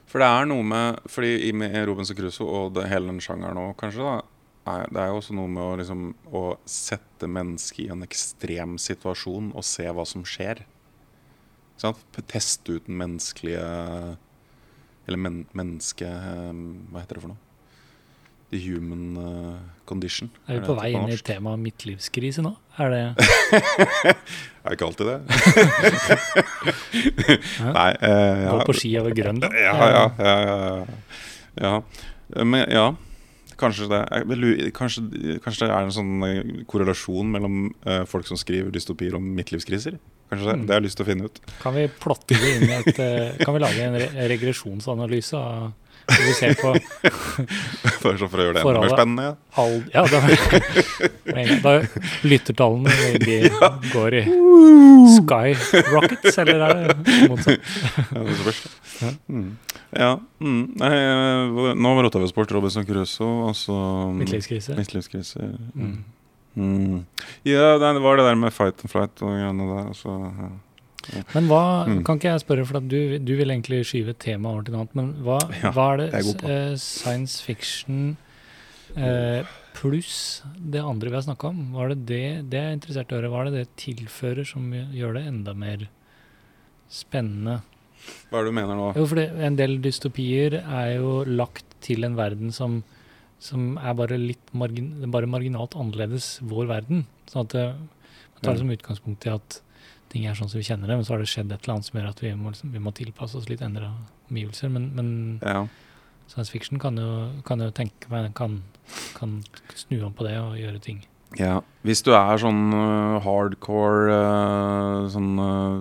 For 0.07 0.23
det 0.23 0.29
er 0.29 0.45
noe 0.47 0.62
med 0.62 1.01
Fordi 1.11 1.51
med 1.57 1.75
Robinson 1.88 2.17
Crusoe 2.19 2.47
og 2.47 2.77
det, 2.77 2.87
hele 2.93 3.11
den 3.11 3.23
sjangeren 3.25 3.59
òg, 3.59 3.73
kanskje, 3.81 4.05
da, 4.05 4.21
er, 4.71 4.91
det 4.93 5.01
er 5.03 5.11
jo 5.11 5.19
også 5.19 5.37
noe 5.37 5.51
med 5.51 5.62
å, 5.65 5.73
liksom, 5.81 6.05
å 6.31 6.43
sette 6.69 7.31
mennesket 7.31 7.87
i 7.87 7.91
en 7.95 8.05
ekstrem 8.07 8.77
situasjon 8.79 9.51
og 9.57 9.67
se 9.67 9.88
hva 9.88 10.07
som 10.09 10.27
skjer. 10.29 10.62
Sant? 11.81 12.03
Teste 12.31 12.79
ut 12.79 12.87
den 12.87 13.01
menneskelige 13.01 13.65
Eller 15.09 15.19
men, 15.19 15.43
menneske... 15.57 16.07
Hva 16.07 17.03
heter 17.03 17.19
det 17.19 17.25
for 17.25 17.33
noe? 17.35 17.41
The 18.53 18.59
human 18.61 19.17
uh, 19.17 19.57
condition. 19.88 20.29
Er 20.45 20.59
vi 20.59 20.67
på 20.67 20.75
vei 20.77 20.91
inn 20.93 21.09
i 21.09 21.17
temaet 21.25 21.61
midtlivskrise 21.62 22.43
nå? 22.45 22.51
Er 22.77 22.93
det 22.93 23.29
Er 24.62 24.75
ikke 24.75 24.91
alltid 24.91 25.09
det. 25.09 25.15
Nei 27.79 27.87
uh, 27.97 28.43
Gå 28.51 28.59
på 28.69 28.75
ski 28.77 28.91
over 29.01 29.17
Grønland? 29.17 29.57
Ja, 29.57 29.73
ja, 29.88 30.05
ja, 30.21 30.37
ja, 30.45 30.85
ja. 31.65 31.73
Men 32.45 32.69
ja, 32.69 32.85
kanskje 33.57 33.88
det, 33.88 34.03
kanskje, 34.77 35.07
kanskje 35.41 35.65
det 35.65 35.73
er 35.73 35.88
en 35.88 35.97
sånn 35.97 36.29
eh, 36.29 36.38
korrelasjon 36.69 37.33
mellom 37.33 37.59
folk 38.09 38.29
som 38.29 38.41
skriver 38.41 38.73
dystopier 38.73 39.17
om 39.17 39.33
midtlivskriser? 39.37 39.97
Kanskje 40.33 40.49
det, 40.49 40.57
mm. 40.57 40.64
det 40.64 40.75
har 40.75 40.81
jeg 40.81 40.88
lyst 40.88 40.99
til 40.99 41.05
å 41.05 41.11
finne 41.11 41.29
ut. 41.29 41.40
Kan 41.61 41.77
vi 41.77 41.87
plotte 42.01 42.40
det 42.40 42.57
inn 42.57 42.66
i 42.71 42.75
et 42.81 42.99
Kan 43.45 43.55
vi 43.55 43.62
lage 43.62 43.87
en 43.87 44.01
re 44.01 44.29
regresjonsanalyse 44.33 45.38
av 45.38 45.71
vi 46.07 46.35
ser 46.35 46.55
på 46.55 46.73
Bare 48.03 48.18
så 48.18 48.29
for 48.29 48.40
å 48.40 48.47
gjøre 48.47 48.57
det 48.59 48.62
enda 48.62 48.81
mer 48.83 48.92
spennende? 48.92 49.27
Ja, 49.27 49.35
all, 49.62 49.77
ja 49.92 50.03
da, 50.11 51.61
da 51.66 51.75
lyttertallene 52.27 52.97
de 53.27 53.37
ja. 53.47 53.68
går 53.92 54.16
i 54.18 54.23
Sky 55.16 55.55
Rockets, 55.92 56.38
eller 56.42 56.64
er 56.66 56.81
det 56.81 57.18
motsatt? 57.31 57.71
ja, 57.99 58.25
det 58.27 58.38
spørs. 58.40 58.62
Ja. 59.03 59.12
Mm. 59.29 59.47
ja. 59.99 60.11
Mm. 60.42 60.62
Nei, 60.83 60.92
nå 61.79 61.95
rota 62.07 62.23
vi 62.23 62.29
oss 62.29 62.35
bort 62.37 62.55
Robinson 62.55 62.87
Crusoe, 62.87 63.49
og 63.49 63.57
så 63.59 63.77
Midtlivskrise. 64.18 64.77
Midtlivskrise. 64.79 65.53
Mm. 65.75 65.97
Mm. 66.55 67.05
Ja, 67.49 67.79
det 67.81 68.03
var 68.05 68.19
det 68.19 68.27
der 68.29 68.37
med 68.38 68.53
fight 68.53 68.83
and 68.85 68.93
flight 68.93 69.23
og 69.25 69.33
greiene 69.33 69.69
der. 69.71 69.95
Så, 69.97 70.19
ja. 70.38 70.51
Men 71.33 71.49
hva, 71.51 71.62
mm. 71.88 72.03
Kan 72.07 72.21
ikke 72.21 72.31
jeg 72.31 72.45
spørre, 72.45 72.67
for 72.69 72.85
du, 72.85 73.17
du, 73.19 73.33
vil 73.38 73.51
egentlig 73.51 73.83
skyve 73.88 74.15
temaet 74.23 74.53
over 74.53 74.67
til 74.67 74.77
noe 74.77 74.85
annet. 74.85 74.99
Men 75.01 75.11
hva, 75.27 75.41
ja, 75.62 75.73
hva 75.75 75.88
er 75.95 76.03
det, 76.03 76.11
det 76.12 76.53
er 76.53 76.71
uh, 76.75 76.79
science 76.81 77.43
fiction 77.43 78.15
uh, 78.99 79.43
pluss 79.77 80.43
det 80.57 80.85
andre 80.85 81.11
vi 81.11 81.19
har 81.19 81.27
snakka 81.27 81.51
om? 81.51 81.65
Hva 81.75 81.87
er 81.87 81.95
det, 81.95 82.01
det, 82.11 82.23
det 82.53 82.62
er 82.62 82.79
interessert 82.79 83.11
i 83.11 83.17
å 83.17 83.21
høre. 83.21 83.33
Hva 83.33 83.43
er 83.43 83.51
det 83.51 83.65
det 83.65 83.83
tilfører 83.83 84.49
som 84.49 84.71
gjør 84.95 85.19
det 85.19 85.27
enda 85.33 85.57
mer 85.59 85.88
spennende? 86.93 87.61
Hva 88.31 88.41
er 88.41 88.47
det 88.47 88.53
du 88.53 88.57
mener 88.57 88.79
nå? 88.79 88.88
Jo, 88.99 89.07
for 89.09 89.21
En 89.23 89.59
del 89.59 89.79
dystopier 89.83 90.59
er 90.62 90.97
jo 90.97 91.23
lagt 91.29 91.67
til 91.83 92.07
en 92.07 92.17
verden 92.19 92.55
som, 92.55 92.81
som 93.42 93.74
er 93.81 93.96
bare 93.98 94.20
litt 94.20 94.52
margin, 94.55 94.92
bare 95.11 95.31
marginalt 95.31 95.74
annerledes 95.78 96.37
vår 96.46 96.68
verden. 96.70 97.05
Sånn 97.31 97.48
at 97.48 97.57
det, 97.57 97.66
man 97.74 98.44
tar 98.44 98.55
det 98.55 98.62
som 98.62 98.74
utgangspunkt 98.76 99.26
i 99.26 99.35
at 99.35 99.59
ting 100.12 100.26
er 100.28 100.37
sånn 100.38 100.50
som 100.52 100.61
vi 100.61 100.68
kjenner 100.68 100.90
det, 100.90 100.96
men 100.98 101.07
så 101.07 101.14
har 101.14 101.20
det 101.22 101.31
skjedd 101.33 101.50
et 101.50 101.62
eller 101.64 101.74
annet 101.76 101.88
som 101.88 101.96
gjør 101.98 102.11
at 102.11 102.20
vi 102.22 102.31
må, 102.38 102.46
liksom, 102.52 102.68
vi 102.74 102.85
må 102.85 102.90
tilpasse 102.94 103.38
oss 103.38 103.48
litt 103.50 103.64
endra 103.64 103.88
omgivelser. 104.31 104.68
Men, 104.72 104.85
men 104.96 105.09
ja. 105.40 105.61
science 106.31 106.52
fiction 106.52 106.76
kan 106.83 106.94
jo, 107.00 107.09
kan 107.48 107.64
jo 107.64 107.70
tenke 107.74 108.11
meg 108.12 108.20
kan, 108.38 108.52
kan, 109.16 109.31
snu 109.74 109.96
om 110.07 110.14
på 110.14 110.26
det 110.28 110.37
og 110.40 110.61
gjøre 110.61 110.81
ting. 110.85 110.98
Ja. 111.40 111.57
Hvis 111.87 112.05
du 112.05 112.11
er 112.14 112.37
sånn 112.38 112.74
uh, 112.76 113.22
hardcore 113.24 114.12
uh, 114.12 115.09
sånn 115.11 115.33
uh, 115.40 115.81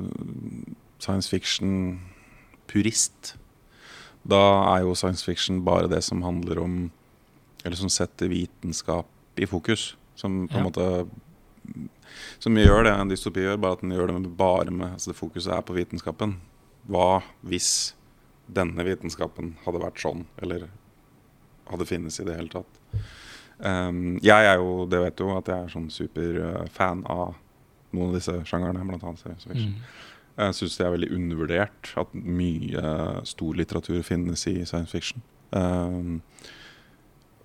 science 1.03 1.27
fiction-purist, 1.29 3.35
da 4.23 4.41
er 4.77 4.81
jo 4.85 4.95
science 4.95 5.25
fiction 5.27 5.65
bare 5.67 5.91
det 5.91 6.01
som 6.07 6.23
handler 6.23 6.57
om 6.61 6.91
Eller 7.63 7.77
som 7.77 7.91
setter 7.93 8.31
vitenskap 8.31 9.09
i 9.39 9.47
fokus. 9.49 9.95
Som 10.15 10.47
på 10.47 10.57
en 10.57 10.65
ja. 10.65 10.69
måte 10.69 10.87
som 12.41 12.57
gjør 12.57 12.85
det 12.87 12.93
en 12.95 13.09
dystopi 13.11 13.45
gjør, 13.45 13.59
bare 13.61 13.77
at 13.77 13.83
den 13.83 13.93
gjør 13.95 14.09
det 14.09 14.17
med 14.17 14.29
bare 14.37 14.73
med 14.73 14.95
altså 14.95 15.11
det 15.11 15.19
fokuset 15.19 15.53
er 15.55 15.65
på 15.65 15.75
vitenskapen. 15.77 16.35
Hva 16.91 17.21
hvis 17.47 17.93
denne 18.51 18.83
vitenskapen 18.85 19.55
hadde 19.65 19.81
vært 19.83 20.01
sånn, 20.01 20.25
eller 20.41 20.67
hadde 21.69 21.87
finnes 21.87 22.19
i 22.19 22.27
det 22.27 22.37
hele 22.39 22.51
tatt? 22.51 22.79
Um, 23.61 24.17
jeg 24.25 24.47
er 24.49 24.57
jo, 24.57 24.87
det 24.89 25.03
vet 25.03 25.17
du 25.19 25.27
jo, 25.27 25.35
at 25.37 25.51
jeg 25.51 25.67
er 25.67 25.71
sånn 25.71 25.91
superfan 25.93 27.05
av 27.11 27.35
noen 27.91 28.09
av 28.09 28.17
disse 28.17 28.39
sjangerne, 28.49 28.85
blant 28.87 29.05
annet 29.05 29.21
fiction. 29.21 29.75
Mm. 29.75 30.07
Jeg 30.41 30.57
syns 30.57 30.77
det 30.79 30.85
er 30.87 30.95
veldig 30.95 31.11
undervurdert 31.13 31.91
at 32.01 32.13
mye 32.15 32.95
stor 33.27 33.59
litteratur 33.59 34.01
finnes 34.07 34.47
i 34.49 34.55
science 34.65 34.89
fiction. 34.95 35.21
Um, 35.51 36.23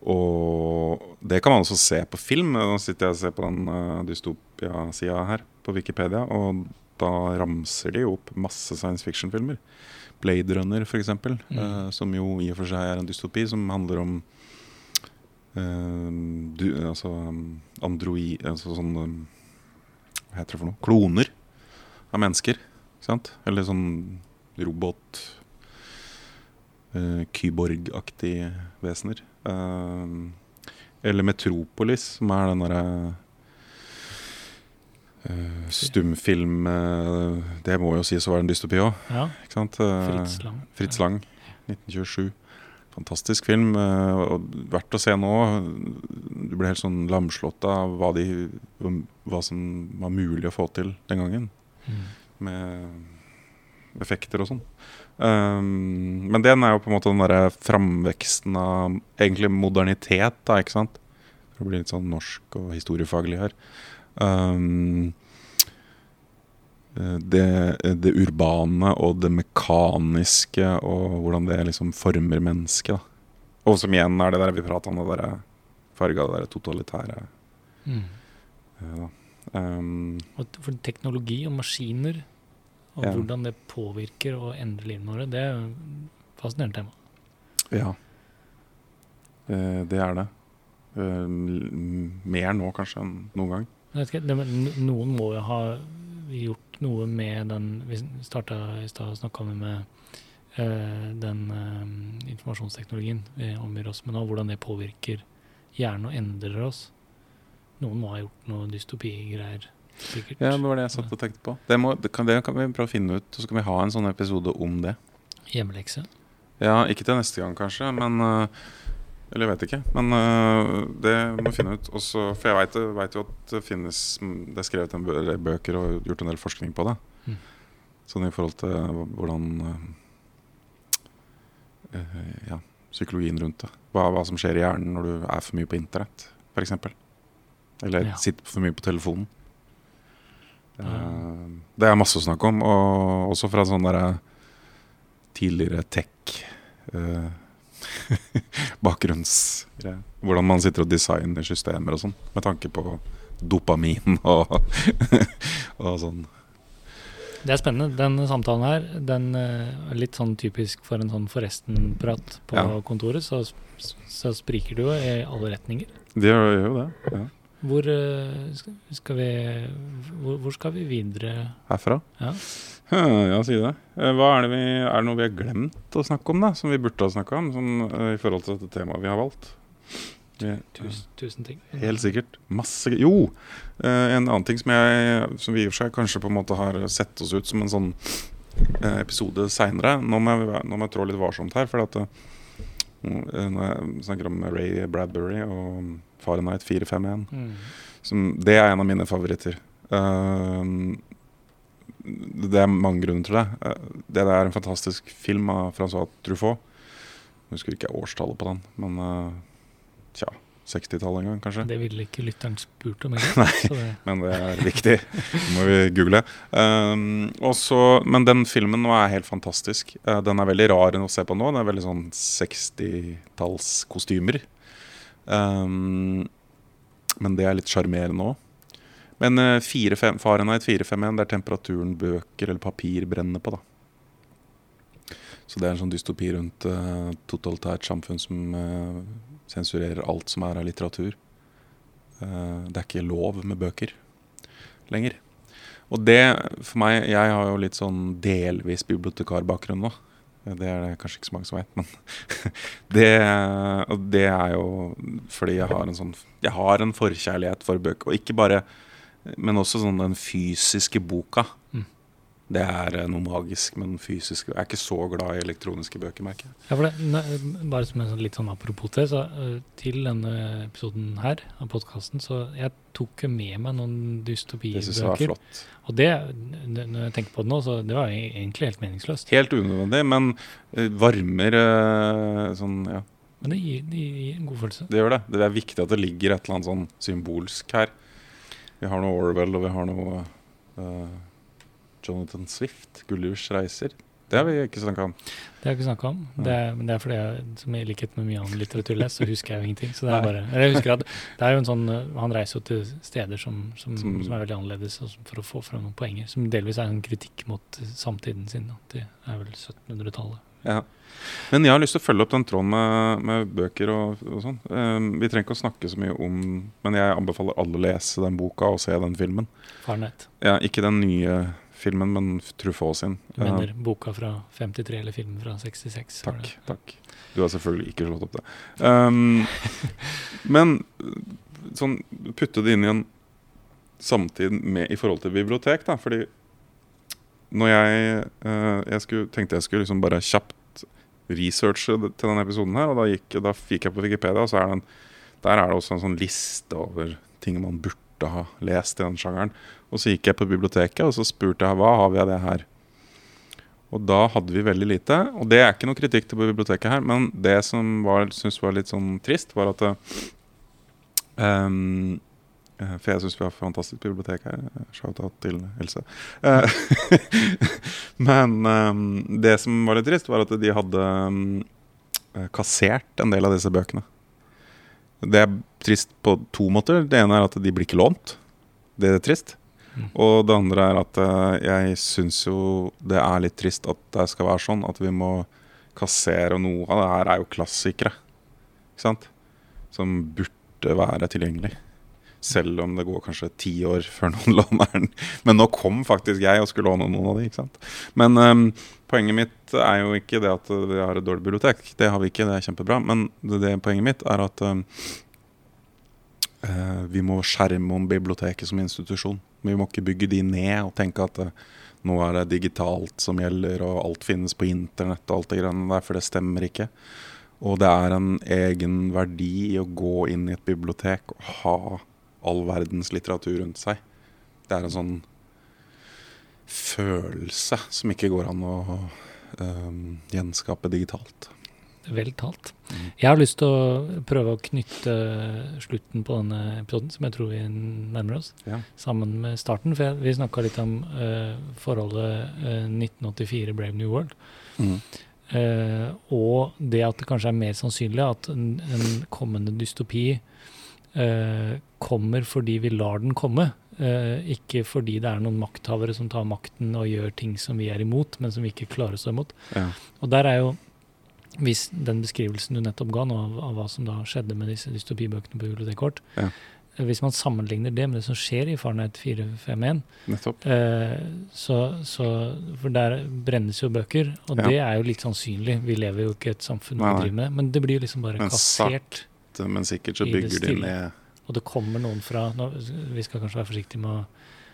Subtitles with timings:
[0.06, 2.54] og det kan man også se på film.
[2.54, 6.66] Nå sitter jeg og ser på den uh, dystopia-sida her på Wikipedia, og
[7.00, 9.58] da ramser de jo opp masse science fiction-filmer.
[10.22, 11.40] Blade Runner, f.eks., mm.
[11.58, 14.14] uh, som jo i og for seg er en dystopi som handler om
[15.58, 16.10] uh,
[16.56, 17.10] du, altså
[17.84, 18.36] androi...
[18.46, 20.82] Altså sånn Hva heter det for noe?
[20.86, 21.32] Kloner
[22.14, 22.62] av mennesker.
[22.62, 23.34] Ikke sant?
[23.48, 23.88] Eller sånn
[24.56, 25.24] robot
[27.36, 28.46] Kyborg-aktige
[28.80, 29.18] vesener.
[29.46, 30.16] Eh,
[31.06, 32.82] eller Metropolis, som er den derre
[35.28, 39.06] uh, stumfilm uh, Det må jo sies å være en dystopi òg.
[39.12, 39.28] Ja.
[39.44, 39.78] Ikke sant?
[39.82, 40.58] Eh, Fritz Lang.
[40.78, 41.20] Fritz Lang,
[41.68, 42.32] 1927.
[42.96, 43.74] Fantastisk film.
[43.76, 45.32] eh, og verdt å se nå.
[46.48, 48.48] Du ble helt sånn lamslått av hva, de,
[49.28, 49.58] hva som
[50.00, 51.50] var mulig å få til den gangen.
[51.84, 52.06] Mm.
[52.48, 54.62] Med effekter og sånn.
[55.16, 60.58] Um, men den er jo på en måte den derre framveksten av egentlig modernitet, da,
[60.60, 60.98] ikke sant?
[61.56, 63.56] For å bli litt sånn norsk og historiefaglig her.
[64.20, 65.14] Um,
[66.96, 67.46] det,
[68.00, 73.12] det urbane og det mekaniske og hvordan det liksom former mennesket.
[73.66, 75.36] Og som igjen er det der vi prata om, det der
[75.98, 77.26] farga, det der totalitære.
[77.86, 78.06] Mm.
[78.80, 79.10] Ja.
[79.56, 82.22] Um, for teknologi og maskiner,
[82.96, 83.12] og Ja.
[83.12, 86.90] hvordan det påvirker og endrer livene våre, det er et fascinerende tema.
[87.70, 87.94] Ja.
[89.48, 90.26] Eh, det er det.
[90.96, 93.66] Eh, mer nå kanskje enn noen gang.
[93.96, 94.36] Ikke, det,
[94.78, 95.60] noen må jo ha
[96.28, 99.84] gjort noe med den Vi starta i stad og snakka med
[100.56, 101.46] eh, den
[102.26, 105.22] informasjonsteknologien vi omgir oss med nå, hvordan det påvirker
[105.76, 106.90] hjernen og endrer oss.
[107.80, 110.40] Noen må ha gjort noe dystopigreier, sikkert.
[110.40, 111.56] Ja, det var det jeg satt og tenkte på.
[111.68, 113.66] Det, må, det, kan, det kan vi prøve å finne ut, og så kan vi
[113.68, 114.96] ha en sånn episode om det.
[115.52, 116.04] Hjemmelekse.
[116.62, 118.48] Ja, ikke til neste gang kanskje, men eh,
[119.34, 119.80] Eller jeg vet ikke.
[119.96, 120.70] Men eh,
[121.04, 121.90] det må vi finne ut.
[121.98, 126.06] Også, for jeg veit jo at det finnes Det er skrevet en bø bøker og
[126.08, 126.94] gjort en del forskning på det.
[127.26, 127.36] Mm.
[128.06, 128.72] Sånn i forhold til
[129.18, 129.82] hvordan eh,
[132.00, 132.60] eh, Ja,
[132.92, 133.70] psykologien rundt det.
[133.92, 136.72] Hva, hva som skjer i hjernen når du er for mye på internett, f.eks.
[137.84, 138.16] Eller Ja.
[138.16, 139.26] sitter for mye på telefonen.
[140.78, 144.18] Eh, det er masse å snakke om, og også fra sånn derre
[145.36, 146.40] tidligere tech
[146.92, 147.28] eh,
[148.86, 150.00] bakgrunnsgreier.
[150.24, 152.96] Hvordan man sitter og designer systemer og sånn, med tanke på
[153.42, 154.56] dopamin og,
[155.78, 156.24] og sånn.
[157.46, 157.94] Det er spennende.
[157.94, 162.80] Den samtalen her, den eh, er litt sånn typisk for en sånn forresten-prat på Ja.
[162.86, 163.42] kontoret, så,
[164.10, 165.92] så spriker du jo i alle retninger.
[166.16, 166.88] Det gjør jo det.
[167.12, 167.20] Ja.
[167.66, 168.62] Hvor eh,
[168.94, 169.28] skal, vi
[170.22, 171.32] hvor, hvor skal vi videre?
[171.70, 172.00] Herfra.
[172.20, 172.32] Ja.
[172.92, 173.72] Ja, si det.
[173.98, 176.52] Eh, Hva er, det vi, er det noe vi har glemt å snakke om, da?
[176.58, 177.72] Som vi burde ha snakka om, sånn,
[178.12, 179.50] i forhold til dette temaet vi har valgt?
[180.36, 181.58] Vi, Tusen, tusen ting.
[181.80, 182.36] Helt sikkert.
[182.52, 183.30] Masse Jo!
[183.80, 186.56] en annen ting som, jeg, som vi i og for seg kanskje på en måte
[186.58, 187.90] har sett oss ut som en sånn
[189.00, 189.96] episode seinere.
[190.00, 191.68] Nå, må jeg nå må jeg trå litt varsomt her.
[191.70, 191.98] For at,
[193.06, 197.50] når jeg snakker om Ray Bradbury og Fahrenheit 451 Mm.
[198.02, 199.58] som, Det er en av mine favoritter.
[199.90, 200.96] Uh,
[202.06, 203.46] det er mange grunner til det.
[203.64, 206.58] Uh, det er en fantastisk film av Francois Truffaut.
[207.50, 209.32] Jeg husker ikke årstallet på den, men uh,
[210.14, 210.30] tja
[210.66, 211.62] 60-tallet en gang, kanskje.
[211.70, 213.44] Det ville ikke lytteren spurt om, egentlig.
[213.44, 214.96] Nei, det, Men det er viktig.
[215.30, 216.20] Det må vi google.
[216.50, 219.84] Um, også, men den filmen nå er helt fantastisk.
[220.02, 221.44] Uh, den er veldig rar å se på nå.
[221.52, 224.36] Den er veldig sånn 60-tallskostymer.
[225.26, 226.20] Um,
[227.22, 228.36] men det er litt sjarmerende òg.
[229.22, 233.50] Men uh, 4-5 Fahrenheit 451, det er temperaturen bøker eller papir brenner på.
[233.54, 233.60] da.
[235.46, 238.98] Så det er en sånn dystopi rundt uh, totalitært samfunn som uh,
[239.50, 241.14] sensurerer alt som er av litteratur.
[242.22, 243.94] Eh, det er ikke lov med bøker
[244.92, 245.18] lenger.
[245.92, 246.18] Og det,
[246.66, 249.92] for meg Jeg har jo litt sånn delvis bibliotekarbakgrunn nå.
[250.46, 251.86] Det er det kanskje ikke så mange som vet, men
[252.96, 253.14] det,
[254.14, 254.66] det er jo
[255.34, 256.12] fordi jeg har en sånn
[256.44, 258.10] Jeg har en forkjærlighet for bøker.
[258.10, 258.62] Og ikke bare
[259.42, 261.42] Men også sånn den fysiske boka.
[262.46, 264.52] Det er eh, noe magisk med den fysiske.
[264.52, 266.54] Jeg er ikke så glad i elektroniske bøker, merker jeg.
[266.68, 270.34] ja, for det, bare som en sånn, litt sånn apropos til, så eh, til denne
[270.68, 275.64] episoden her av podkasten, så jeg tok med meg noen Det syns jeg var flott.
[275.90, 276.06] Og det,
[276.70, 279.34] når jeg tenker på det nå, så det var e- egentlig helt meningsløst.
[279.34, 280.32] Helt unødvendig, men
[280.78, 281.58] eh, varmer
[282.62, 283.02] sånn Ja,
[283.42, 284.86] Men det gir, det gir en god følelse.
[284.90, 285.22] det gjør det.
[285.34, 287.90] Det er viktig at det ligger et eller annet sånn symbolsk her.
[288.80, 290.22] Vi har noe Orwell, og vi har noe
[290.78, 291.16] eh,
[292.06, 293.94] Jonathan Swift, 'Gullivers reiser'.
[294.26, 295.12] Det har vi ikke snakka om.
[295.62, 296.16] Det har vi ikke snakka om.
[296.42, 299.26] Det er, men det er fordi jeg, som i likhet med mye annen litteratur så
[299.28, 299.92] husker jeg jo ingenting.
[299.94, 302.58] Så det er bare, jeg husker at det er jo en sånn, uh, Han reiser
[302.58, 304.98] jo til steder som, som, Som- som er veldig annerledes,
[305.30, 306.26] for å få fram noen poenger.
[306.26, 308.66] Som delvis er en kritikk mot uh, samtiden sin.
[308.74, 310.42] At det er vel 1700-tallet.
[310.66, 310.80] Ja.
[311.52, 314.42] Men jeg har lyst til å følge opp den tråden med, med bøker og, og
[314.42, 314.58] sånn.
[314.74, 316.40] Um, vi trenger ikke å snakke så mye om
[316.82, 319.46] Men jeg anbefaler alle å lese den boka og se den filmen.
[319.86, 320.26] Farnet.
[320.42, 321.36] Ja, ikke den nye
[321.76, 323.18] filmen, men Truffaut sin.
[323.34, 326.22] Du mener boka fra 53 eller filmen fra 66?
[326.26, 326.52] Takk.
[326.66, 326.96] takk.
[327.34, 328.44] Du har selvfølgelig ikke slått opp det.
[328.80, 329.44] Um,
[330.56, 330.78] men
[331.76, 331.98] sånn
[332.38, 333.04] putte det inn i en
[334.02, 335.98] samtid med, i forhold til bibliotek, da.
[336.00, 336.24] Fordi
[337.56, 340.86] når jeg, uh, jeg skulle, tenkte jeg skulle liksom bare kjapt
[341.32, 344.62] researche til denne episoden her, og da gikk, da gikk jeg på Wikipedia, og så
[344.62, 344.82] er en,
[345.44, 349.18] der er det også en sånn liste over ting man burde ha lest i den
[349.20, 349.52] sjangeren.
[349.92, 352.40] Og så gikk jeg på biblioteket, og så spurte jeg hva har vi av det
[352.42, 352.64] her.
[353.94, 355.18] Og da hadde vi veldig lite.
[355.38, 358.74] Og det er ikke noe kritikk til biblioteket her, men det som var, synes var
[358.76, 359.84] litt sånn trist, var at
[361.38, 361.68] eh,
[362.98, 364.66] For jeg syns vi har fantastisk bibliotek her.
[364.96, 366.02] Shout-out til Else.
[366.42, 366.66] Eh,
[368.28, 369.06] men um,
[369.42, 373.72] det som var litt trist, var at de hadde eh, kassert en del av disse
[373.72, 374.02] bøkene.
[375.24, 377.04] Det er trist på to måter.
[377.08, 378.36] Det ene er at de blir ikke lånt.
[379.00, 379.56] Det er trist.
[379.96, 380.10] Mm.
[380.20, 382.58] Og det andre er at eh, jeg syns jo
[383.00, 385.30] det er litt trist at det skal være sånn at vi må
[385.96, 386.58] kassere.
[386.58, 388.12] Og noe av det her er jo klassikere,
[388.92, 389.26] ikke sant?
[389.94, 391.72] Som burde være tilgjengelig.
[392.44, 395.08] Selv om det går kanskje ti år før noen låner den.
[395.48, 397.80] Men nå kom faktisk jeg og skulle låne noen av de, ikke sant.
[398.20, 398.66] Men ehm,
[399.10, 401.82] poenget mitt er jo ikke det at vi har et dårlig bibliotek.
[401.98, 403.00] Det har vi ikke, det er kjempebra.
[403.02, 404.82] Men det, det poenget mitt er at eh,
[407.12, 409.40] vi må skjerme om biblioteket som institusjon.
[409.66, 411.50] Vi må ikke bygge de ned og tenke at uh,
[412.06, 415.88] nå er det digitalt som gjelder, og alt finnes på internett og alt det greiene
[415.90, 416.88] der, for det stemmer ikke.
[417.66, 421.78] Og det er en egen verdi i å gå inn i et bibliotek og ha
[422.46, 424.02] all verdens litteratur rundt seg.
[424.68, 425.14] Det er en sånn
[426.66, 428.76] følelse som ikke går an å
[429.62, 430.00] øhm,
[430.34, 431.50] gjenskape digitalt.
[432.06, 432.70] Vel talt.
[432.86, 433.06] Mm.
[433.18, 435.14] Jeg har lyst til å prøve å knytte
[435.82, 438.78] slutten på denne episoden, som jeg tror vi nærmer oss, Ja.
[438.96, 439.96] sammen med starten.
[439.96, 444.36] For jeg, vi snakka litt om uh, forholdet uh, 1984 Brave New World.
[444.78, 445.00] Mm.
[445.50, 450.38] Uh, og det at det kanskje er mer sannsynlig at en, en kommende dystopi
[451.16, 453.70] eh, kommer fordi vi lar den komme.
[453.98, 457.86] Eh, ikke fordi det er noen makthavere som tar makten og gjør ting som vi
[457.88, 459.54] er imot, men som vi ikke klarer å stå imot.
[459.74, 459.86] Ja.
[460.20, 460.76] Og der er jo,
[461.56, 464.92] hvis den beskrivelsen du nettopp ga nå av, av hva som da skjedde med disse
[464.92, 466.50] dystopibøkene på biblioteket vårt, Ja.
[466.98, 470.66] eh, hvis man sammenligner det med det som skjer i Farnet 451, Nettopp.
[470.66, 471.16] Eh,
[471.56, 472.28] så, så,
[472.82, 474.68] for der brennes jo bøker, og Ja.
[474.68, 475.80] det er jo litt sannsynlig.
[475.88, 478.04] Vi lever jo ikke i et samfunn Nei, vi driver med, men det blir jo
[478.04, 479.24] liksom bare Men kassert.
[479.58, 481.12] Men sikkert så bygger de ned
[481.46, 482.70] Og det kommer noen fra nå,
[483.14, 484.24] Vi skal kanskje være forsiktige med å,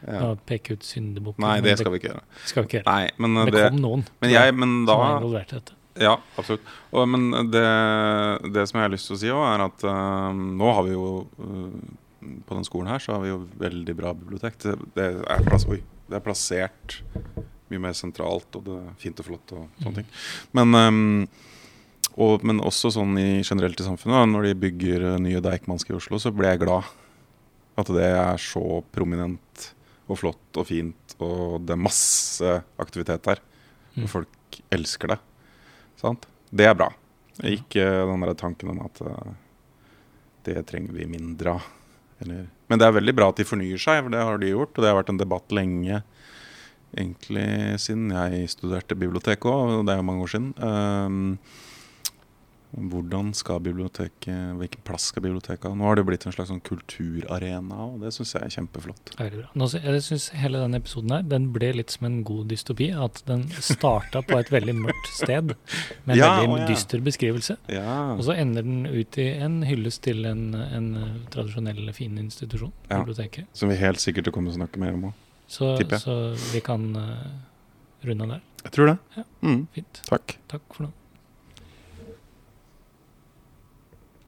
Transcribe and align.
ja. 0.08 0.32
peke 0.48 0.74
ut 0.78 0.86
syndebukker. 0.86 1.42
Nei, 1.44 1.60
det 1.64 1.76
skal 1.78 1.92
vi 1.94 2.00
ikke 2.00 2.10
gjøre. 2.14 2.24
skal 2.48 2.64
vi 2.64 2.70
ikke 2.70 2.78
gjøre. 2.80 2.88
Nei, 2.96 3.12
men 3.22 3.38
Det, 3.44 3.52
det, 3.54 3.64
kom 3.70 3.80
noen 3.84 4.04
men 4.24 4.32
jeg, 4.32 4.54
men 4.58 4.72
da 4.88 4.96
som 4.96 5.04
er 5.06 5.16
involvert 5.20 5.52
i 5.52 5.58
dette. 5.60 5.76
Ja, 6.00 6.14
absolutt. 6.40 6.64
Og, 6.90 7.04
men 7.12 7.50
det, 7.52 7.64
det 8.54 8.64
som 8.70 8.78
jeg 8.80 8.86
har 8.88 8.92
lyst 8.94 9.10
til 9.10 9.18
å 9.18 9.20
si 9.20 9.28
òg, 9.34 9.42
er 9.44 9.64
at 9.66 9.84
uh, 9.84 10.30
nå 10.32 10.70
har 10.72 10.86
vi 10.86 10.94
jo 10.94 11.08
uh, 11.36 11.74
På 12.48 12.56
den 12.56 12.64
skolen 12.64 12.88
her 12.88 13.02
så 13.02 13.16
har 13.18 13.20
vi 13.26 13.28
jo 13.34 13.42
veldig 13.60 13.94
bra 13.98 14.14
bibliotek. 14.16 14.56
Det, 14.62 14.76
det, 14.96 15.08
er, 15.20 15.44
plass, 15.44 15.66
oi, 15.68 15.82
det 16.08 16.16
er 16.16 16.24
plassert 16.24 16.96
mye 17.72 17.80
mer 17.82 17.96
sentralt, 17.98 18.48
og 18.56 18.64
det 18.66 18.76
er 18.78 18.92
fint 19.00 19.20
og 19.20 19.26
flott 19.28 19.52
og 19.56 19.66
sånne 19.82 19.92
Mm. 19.92 19.96
ting. 20.00 20.08
Men, 20.56 20.74
eh, 20.78 21.48
og, 22.20 22.44
men 22.44 22.60
også 22.60 22.92
sånn 22.94 23.16
i, 23.20 23.42
generelt 23.44 23.80
i 23.80 23.86
samfunnet, 23.86 24.28
når 24.32 24.50
de 24.50 24.58
bygger 24.66 25.06
eh, 25.12 25.20
nye 25.22 25.42
Deichmanske 25.44 25.94
i 25.94 25.96
Oslo, 25.96 26.20
så 26.20 26.32
blir 26.34 26.52
jeg 26.52 26.62
glad. 26.64 26.88
At 27.80 27.88
det 27.88 28.04
er 28.04 28.40
så 28.42 28.82
prominent 28.92 29.68
og 30.10 30.18
flott 30.20 30.60
og 30.60 30.68
fint, 30.68 31.14
og 31.22 31.62
det 31.64 31.72
er 31.72 31.80
masse 31.80 32.56
aktivitet 32.82 33.24
der. 33.28 33.40
Mm. 33.94 34.04
Og 34.04 34.10
folk 34.18 34.60
elsker 34.74 35.14
det. 35.14 35.20
Sant? 36.00 36.26
Det 36.52 36.68
er 36.68 36.76
bra. 36.76 36.90
Ikke 37.48 37.86
den 38.08 38.26
der 38.26 38.36
tanken 38.36 38.74
om 38.74 38.82
at 38.84 39.00
eh, 39.06 39.32
det 40.48 40.66
trenger 40.68 40.96
vi 40.96 41.08
mindre 41.08 41.56
av. 41.56 41.70
Eller. 42.22 42.46
Men 42.70 42.78
det 42.78 42.86
er 42.86 42.94
veldig 42.98 43.14
bra 43.18 43.30
at 43.32 43.40
de 43.40 43.46
fornyer 43.46 43.80
seg, 43.80 44.04
for 44.04 44.14
det 44.14 44.22
har 44.22 44.38
de 44.40 44.52
gjort. 44.52 44.76
Og 44.76 44.84
det 44.84 44.90
har 44.90 44.98
vært 45.00 45.12
en 45.14 45.20
debatt 45.20 45.54
lenge, 45.54 46.02
egentlig 46.92 47.48
siden 47.80 48.12
jeg 48.12 48.50
studerte 48.52 48.98
bibliotek 48.98 49.46
òg, 49.48 49.78
det 49.86 49.94
er 49.94 50.02
jo 50.02 50.06
mange 50.06 50.26
år 50.26 50.32
siden. 50.34 50.50
Ehm, 50.60 51.38
hvordan 52.72 53.34
skal 53.36 53.60
biblioteket, 53.60 54.54
Hvilken 54.56 54.80
plass 54.86 55.10
skal 55.12 55.22
biblioteket 55.26 55.66
ha? 55.68 55.74
Nå 55.76 55.84
har 55.84 55.98
det 55.98 56.04
blitt 56.08 56.24
en 56.26 56.32
slags 56.32 56.48
sånn 56.48 56.62
kulturarena, 56.64 57.76
og 57.84 57.98
det 58.00 58.12
syns 58.16 58.32
jeg 58.32 58.46
er 58.46 58.54
kjempeflott. 58.54 59.12
Bra. 59.18 59.50
Nå, 59.58 59.68
jeg 59.76 60.04
synes 60.06 60.28
hele 60.40 60.62
denne 60.62 60.80
episoden 60.80 61.12
her, 61.12 61.26
den 61.28 61.50
ble 61.52 61.72
litt 61.76 61.92
som 61.92 62.08
en 62.08 62.22
god 62.24 62.48
dystopi. 62.52 62.88
At 62.96 63.20
den 63.28 63.44
starta 63.60 64.22
på 64.24 64.38
et 64.40 64.52
veldig 64.54 64.76
mørkt 64.78 65.10
sted 65.18 65.52
med 65.52 66.14
en 66.14 66.20
Ja, 66.20 66.30
veldig 66.40 66.54
å 66.56 66.60
ja. 66.62 66.70
dyster 66.70 67.04
beskrivelse. 67.04 67.58
Ja. 67.72 67.98
Og 68.16 68.24
så 68.28 68.36
ender 68.38 68.64
den 68.66 68.86
ut 68.88 69.20
i 69.20 69.28
en 69.36 69.60
hyllest 69.68 70.02
til 70.08 70.24
en, 70.28 70.48
en 70.56 70.88
tradisjonell, 71.34 71.84
fin 71.96 72.16
institusjon, 72.24 72.72
biblioteket. 72.88 73.50
Som 73.56 73.72
vi 73.72 73.76
helt 73.82 74.00
sikkert 74.00 74.32
kommer 74.32 74.52
til 74.52 74.56
å 74.56 74.62
snakke 74.64 74.80
mer 74.80 74.96
om 74.96 75.10
òg. 75.10 75.20
Så, 75.52 75.74
Tipper 75.76 75.98
jeg. 75.98 76.06
så 76.06 76.52
vi 76.54 76.62
kan 76.64 76.88
uh, 76.96 77.28
runde 78.08 78.24
av 78.24 78.30
der. 78.38 78.42
Jeg 78.62 78.72
tror 78.78 78.92
det. 78.94 78.98
Ja. 79.18 79.24
Mm, 79.44 79.62
Fint. 79.76 80.00
takk. 80.08 80.38
Takk 80.48 80.64
for 80.72 80.86
nå. 80.86 80.92